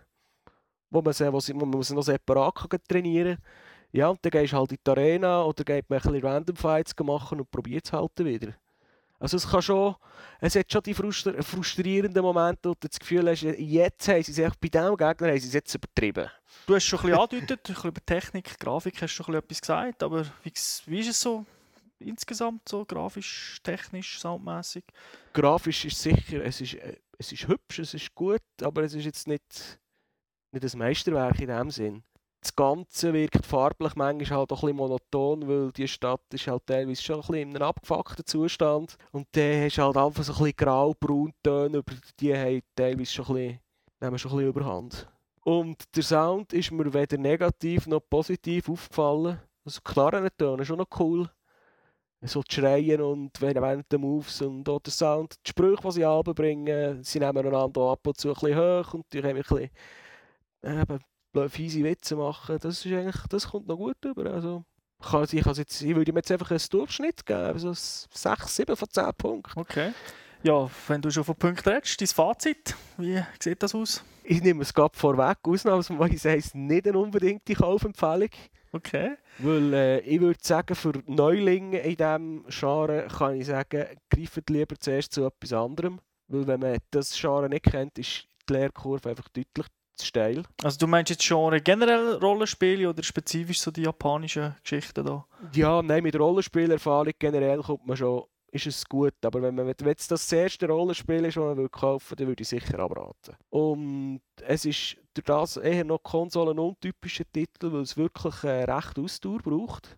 wo 0.90 1.02
man 1.02 1.14
sie, 1.14 1.32
wo 1.32 1.40
sie, 1.40 1.54
wo 1.56 1.66
man 1.66 1.84
sie 1.84 1.96
noch 1.96 2.04
separat 2.04 2.56
kann 2.70 2.80
trainieren 2.88 3.36
kann. 3.36 3.46
Ja, 3.94 4.08
und 4.10 4.20
dann 4.24 4.32
gehst 4.32 4.54
du 4.54 4.58
halt 4.58 4.72
in 4.72 4.78
die 4.86 4.90
Arena 4.90 5.44
oder 5.44 5.64
geht 5.64 5.90
man 5.90 6.00
ein 6.00 6.02
bisschen 6.02 6.26
Random 6.26 6.56
Fights 6.56 6.94
machen 7.04 7.40
und 7.40 7.52
probiert 7.52 7.86
es 7.86 7.94
halt 7.94 8.12
wieder. 8.20 8.54
Also 9.22 9.38
es 9.38 9.48
kann 9.48 9.62
schon, 9.62 9.96
es 10.40 10.56
hat 10.56 10.72
schon 10.72 10.82
die 10.82 10.96
frustr 10.96 11.44
frustrierenden 11.44 12.24
Momente, 12.24 12.70
wo 12.70 12.74
du 12.74 12.88
das 12.88 13.00
Gefühl 13.00 13.30
hast, 13.30 13.44
jetzt 13.44 14.08
haben 14.08 14.24
sie 14.24 14.42
es 14.42 14.54
bei 14.56 14.68
diesem 14.68 14.98
Gegner 14.98 15.28
haben 15.28 15.40
sie 15.40 15.48
es 15.48 15.54
jetzt 15.54 15.76
übertrieben. 15.76 16.28
Du 16.66 16.74
hast 16.74 16.86
schon 16.86 17.00
ein 17.02 17.06
bisschen 17.06 17.20
angedeutet, 17.20 17.70
ein 17.70 17.74
bisschen 17.76 17.90
über 17.92 18.02
Technik, 18.04 18.60
Grafik 18.60 19.00
hast 19.00 19.20
du 19.20 19.24
schon 19.24 19.36
ein 19.36 19.42
bisschen 19.44 19.44
etwas 19.44 19.62
gesagt, 19.62 20.04
aber 20.04 20.26
wie, 20.44 20.52
wie 20.88 21.00
ist 21.00 21.10
es 21.10 21.22
so 21.22 21.46
insgesamt, 22.00 22.68
so 22.68 22.84
grafisch, 22.84 23.60
technisch, 23.62 24.20
soundmäßig? 24.20 24.86
Grafisch 25.34 25.86
ist 25.86 26.02
sicher, 26.02 26.44
es 26.44 26.60
ist, 26.60 26.74
äh, 26.74 26.98
es 27.20 27.32
ist 27.32 27.48
hübsch, 27.48 27.78
es 27.78 27.94
ist 27.94 28.16
gut, 28.16 28.42
aber 28.64 28.82
es 28.82 28.96
ist 28.96 29.06
jetzt 29.06 29.28
nicht, 29.28 29.80
nicht 30.52 30.74
ein 30.74 30.80
Meisterwerk 30.80 31.40
in 31.40 31.48
dem 31.48 31.70
Sinn. 31.70 32.04
Das 32.42 32.56
Ganze 32.56 33.14
wirkt 33.14 33.46
farblich 33.46 33.96
manchmal 33.96 34.40
halt 34.40 34.52
auch 34.52 34.64
ein 34.64 34.68
bisschen 34.68 34.78
monoton, 34.78 35.48
weil 35.48 35.72
die 35.72 35.88
Stadt 35.88 36.22
ist 36.34 36.48
halt 36.48 36.66
teilweise 36.66 37.02
schon 37.02 37.18
ein 37.18 37.22
bisschen 37.22 37.36
in 37.36 37.56
einem 37.56 37.62
abgefuckten 37.62 38.26
Zustand. 38.26 38.98
Und 39.12 39.28
dann 39.34 39.64
hast 39.64 39.78
du 39.78 39.84
halt 39.84 39.98
einfach 39.98 40.24
so 40.24 40.34
ein 40.34 40.38
bisschen 40.40 40.56
grau-braun-Töne, 40.58 41.78
über 41.78 41.94
die 42.20 42.36
haben 42.36 42.62
teilweise 42.76 43.12
schon 43.12 43.26
ein 43.28 43.34
bisschen, 43.36 43.60
nehmen 44.00 44.18
schon 44.18 44.32
ein 44.32 44.38
bisschen 44.38 44.50
überhand. 44.50 45.08
Und 45.44 45.96
der 45.96 46.04
Sound 46.04 46.54
ist 46.54 46.72
mir 46.72 46.92
weder 46.92 47.18
negativ 47.18 47.86
noch 47.86 48.02
positiv 48.10 48.70
aufgefallen. 48.70 49.40
Also 49.64 49.82
Knarrentöne 49.84 50.66
schon 50.66 50.80
noch 50.80 51.00
cool. 51.00 51.30
So 52.24 52.42
die 52.44 52.54
Schreien 52.54 53.02
und 53.02 53.40
während 53.42 53.92
den 53.92 54.02
Moves 54.02 54.42
und 54.42 54.68
auch 54.70 54.80
der 54.80 54.94
Sound, 54.94 55.36
die 55.46 55.50
Sprüche, 55.50 55.82
die 55.84 55.92
sie 55.92 56.34
bringen, 56.34 57.04
sie 57.04 57.20
nehmen 57.20 57.46
einander 57.48 57.82
ab 57.82 58.06
und 58.06 58.18
zu 58.18 58.30
ein 58.30 58.34
bisschen 58.36 58.58
hoch 58.58 58.94
und 58.94 59.06
die 59.12 59.22
können 59.22 59.38
ein 59.38 59.42
bisschen 59.42 59.70
eben, 60.64 61.00
fiese 61.50 61.84
Witze 61.84 62.16
machen. 62.16 62.58
Das, 62.62 62.86
ist 62.86 62.92
eigentlich, 62.92 63.28
das 63.30 63.48
kommt 63.48 63.68
noch 63.68 63.78
gut 63.78 64.04
über. 64.06 64.32
Also, 64.32 64.64
ich, 65.02 65.08
kann, 65.10 65.28
ich, 65.32 65.44
kann 65.44 65.54
jetzt, 65.56 65.82
ich 65.82 65.96
würde 65.96 66.12
ihm 66.12 66.18
jetzt 66.18 66.32
einfach 66.32 66.52
einen 66.52 66.62
Durchschnitt 66.70 67.26
geben, 67.26 67.60
so 67.60 67.74
6, 67.74 68.56
7 68.56 68.76
von 68.76 68.90
10 68.90 69.06
Punkten. 69.18 69.60
Okay. 69.60 69.94
Ja, 70.44 70.70
wenn 70.88 71.02
du 71.02 71.12
schon 71.12 71.24
von 71.24 71.36
Punkten 71.36 71.70
redest, 71.70 72.02
dein 72.02 72.08
Fazit, 72.08 72.76
wie 72.98 73.22
sieht 73.40 73.62
das 73.62 73.76
aus? 73.76 74.04
Ich 74.24 74.42
nehme 74.42 74.64
es 74.64 74.74
gerade 74.74 74.98
vorweg, 74.98 75.38
ausnahmsweise 75.44 76.32
heisst 76.32 76.56
nicht 76.56 76.88
eine 76.88 76.98
unbedingte 76.98 77.54
Kaufempfehlung. 77.54 78.30
Okay. 78.72 79.18
Weil 79.40 79.74
äh, 79.74 80.00
ich 80.00 80.20
würde 80.22 80.40
sagen, 80.42 80.76
für 80.76 80.94
Neulinge 81.06 81.80
in 81.80 81.96
diesem 81.96 82.46
Genre 82.48 83.08
kann 83.08 83.36
ich 83.36 83.48
sagen, 83.48 83.86
greift 84.10 84.50
lieber 84.50 84.76
zuerst 84.80 85.14
zu 85.14 85.26
etwas 85.26 85.54
anderem. 85.54 86.00
Weil 86.28 86.48
wenn 86.48 86.60
man 86.60 86.78
das 86.92 87.20
Genre 87.20 87.50
nicht 87.50 87.66
kennt, 87.66 88.00
ist 88.00 88.28
die 88.48 88.54
Lehrkurve 88.54 89.10
einfach 89.10 89.28
deutlich 89.30 89.68
zu 90.02 90.08
steil. 90.08 90.44
Also 90.64 90.78
du 90.78 90.88
meinst 90.88 91.10
jetzt 91.10 91.26
Genre 91.26 91.62
generell 91.62 92.16
Rollenspiele 92.16 92.90
oder 92.90 93.04
spezifisch 93.04 93.62
so 93.62 93.72
die 93.72 93.84
japanischen 93.84 94.56
Geschichten 94.62 95.06
da? 95.06 95.26
Ja, 95.54 95.82
nein, 95.82 96.04
mit 96.04 96.18
Rollenspielerfahrung 96.18 97.14
generell 97.18 97.62
kommt 97.62 97.86
man 97.88 97.98
schon, 97.98 98.24
ist 98.52 98.68
es 98.68 98.86
gut. 98.86 99.14
Aber 99.24 99.42
wenn, 99.42 99.56
man, 99.56 99.68
wenn 99.68 99.88
jetzt 99.88 100.12
das 100.12 100.32
erste 100.32 100.68
Rollenspiel 100.68 101.26
ist, 101.26 101.38
das 101.38 101.44
man 101.44 101.58
will 101.58 101.70
kaufen 101.70 102.12
will, 102.12 102.18
dann 102.18 102.28
würde 102.28 102.42
ich 102.42 102.50
sicher 102.50 102.80
abraten. 102.80 103.36
Und 103.50 104.22
es 104.42 104.66
ist 104.66 104.98
durch 105.14 105.26
das 105.26 105.58
eher 105.58 105.84
noch 105.84 106.04
konsolenuntypischer 106.04 107.26
Titel, 107.32 107.72
weil 107.72 107.82
es 107.82 107.98
wirklich 107.98 108.44
äh, 108.44 108.64
recht 108.64 109.00
Ausdauer 109.00 109.40
braucht. 109.40 109.98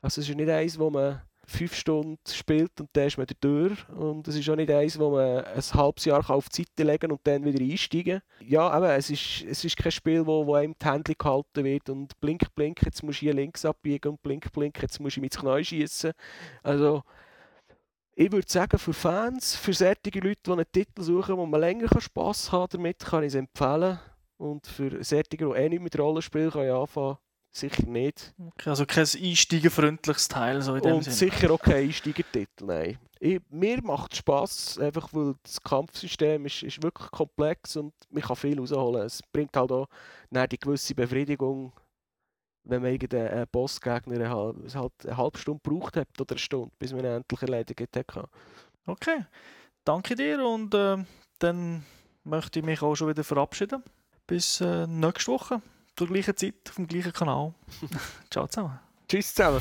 Also 0.00 0.20
es 0.20 0.28
ist 0.28 0.36
nicht 0.36 0.50
eins, 0.50 0.78
wo 0.78 0.90
man 0.90 1.22
fünf 1.46 1.74
Stunden 1.74 2.18
spielt 2.28 2.80
und 2.80 2.90
dann 2.92 3.06
ist 3.06 3.18
man 3.18 3.26
durch. 3.40 3.88
Und 3.90 4.26
es 4.28 4.36
ist 4.36 4.48
auch 4.48 4.56
nicht 4.56 4.70
eins, 4.70 4.98
wo 4.98 5.10
man 5.10 5.44
ein 5.44 5.62
halbes 5.62 6.04
Jahr 6.04 6.22
kann 6.22 6.36
auf 6.36 6.48
die 6.48 6.62
Seite 6.62 6.90
legen 6.90 7.12
und 7.12 7.20
dann 7.24 7.44
wieder 7.44 7.62
einsteigen 7.62 8.22
Ja, 8.40 8.68
aber 8.68 8.94
es 8.94 9.10
ist, 9.10 9.44
es 9.48 9.64
ist 9.64 9.76
kein 9.76 9.92
Spiel, 9.92 10.26
wo, 10.26 10.46
wo 10.46 10.54
einem 10.54 10.74
die 10.80 10.86
Hände 10.86 11.14
gehalten 11.14 11.64
wird 11.64 11.88
und 11.90 12.18
blink, 12.20 12.54
blink, 12.54 12.82
jetzt 12.84 13.02
musst 13.02 13.20
du 13.20 13.26
hier 13.26 13.34
links 13.34 13.64
abbiegen 13.64 14.12
und 14.12 14.22
blink, 14.22 14.52
blink, 14.52 14.80
jetzt 14.82 15.00
musst 15.00 15.16
du 15.16 15.20
mit 15.20 15.36
Knie 15.36 15.64
schießen. 15.64 16.12
Also, 16.62 17.02
ich 18.16 18.30
würde 18.30 18.50
sagen, 18.50 18.78
für 18.78 18.92
Fans, 18.92 19.56
für 19.56 19.72
solche 19.72 20.20
Leute, 20.20 20.40
die 20.46 20.52
einen 20.52 20.72
Titel 20.72 21.02
suchen, 21.02 21.36
wo 21.36 21.46
man 21.46 21.60
länger 21.60 21.88
Spass 22.00 22.52
haben 22.52 22.68
damit, 22.70 23.00
kann 23.00 23.24
ich 23.24 23.28
es 23.28 23.34
empfehlen. 23.34 23.98
Und 24.36 24.66
für 24.66 25.02
solche, 25.02 25.24
die 25.30 25.42
eh 25.42 25.68
nicht 25.68 25.82
mit 25.82 25.98
Rollenspiel 25.98 26.50
können 26.50 26.70
anfangen 26.70 27.18
sicher 27.56 27.86
nicht. 27.86 28.34
Okay, 28.38 28.70
also 28.70 28.86
kein 28.86 29.06
einsteigerfreundliches 29.06 30.28
Teil 30.28 30.62
so 30.62 30.74
in 30.74 30.82
dem 30.82 30.96
Und 30.96 31.04
Sinn. 31.04 31.12
sicher 31.12 31.50
auch 31.50 31.60
kein 31.60 31.84
Einsteigertitel, 31.84 32.64
nein. 32.64 32.98
Ich, 33.20 33.40
mir 33.48 33.82
macht 33.82 34.12
es 34.12 34.18
Spass, 34.18 34.78
einfach 34.78 35.08
weil 35.12 35.34
das 35.42 35.60
Kampfsystem 35.62 36.44
ist, 36.46 36.62
ist 36.62 36.82
wirklich 36.82 37.10
komplex 37.10 37.76
und 37.76 37.94
man 38.10 38.22
kann 38.22 38.36
viel 38.36 38.58
rausholen. 38.58 39.06
Es 39.06 39.22
bringt 39.32 39.56
halt 39.56 39.72
auch 39.72 39.88
die 40.30 40.58
gewisse 40.58 40.94
Befriedigung, 40.94 41.72
wenn 42.64 42.82
man 42.82 42.92
irgendeinen 42.92 43.42
äh, 43.42 43.46
Bossgegner 43.50 44.28
halt, 44.28 44.74
halt 44.74 44.92
eine 45.04 45.16
halbe 45.16 45.38
Stunde 45.38 45.60
braucht 45.62 45.96
hat 45.96 46.08
oder 46.20 46.32
eine 46.32 46.38
Stunde, 46.38 46.70
bis 46.78 46.92
man 46.92 47.00
ihn 47.00 47.12
endlich 47.12 47.42
erledigt 47.42 47.96
hat. 47.96 48.28
Okay, 48.86 49.24
danke 49.84 50.14
dir 50.14 50.44
und 50.46 50.74
äh, 50.74 50.98
dann 51.38 51.84
möchte 52.24 52.58
ich 52.58 52.64
mich 52.64 52.82
auch 52.82 52.94
schon 52.94 53.08
wieder 53.08 53.24
verabschieden. 53.24 53.82
Bis 54.26 54.60
äh, 54.60 54.86
nächste 54.86 55.32
Woche 55.32 55.62
zur 55.96 56.08
gleichen 56.08 56.36
Zeit 56.36 56.54
auf 56.68 56.76
dem 56.76 56.86
gleichen 56.86 57.12
Kanal. 57.12 57.54
Ciao 58.30 58.46
zusammen. 58.46 58.78
Tschüss 59.08 59.34
zusammen. 59.34 59.60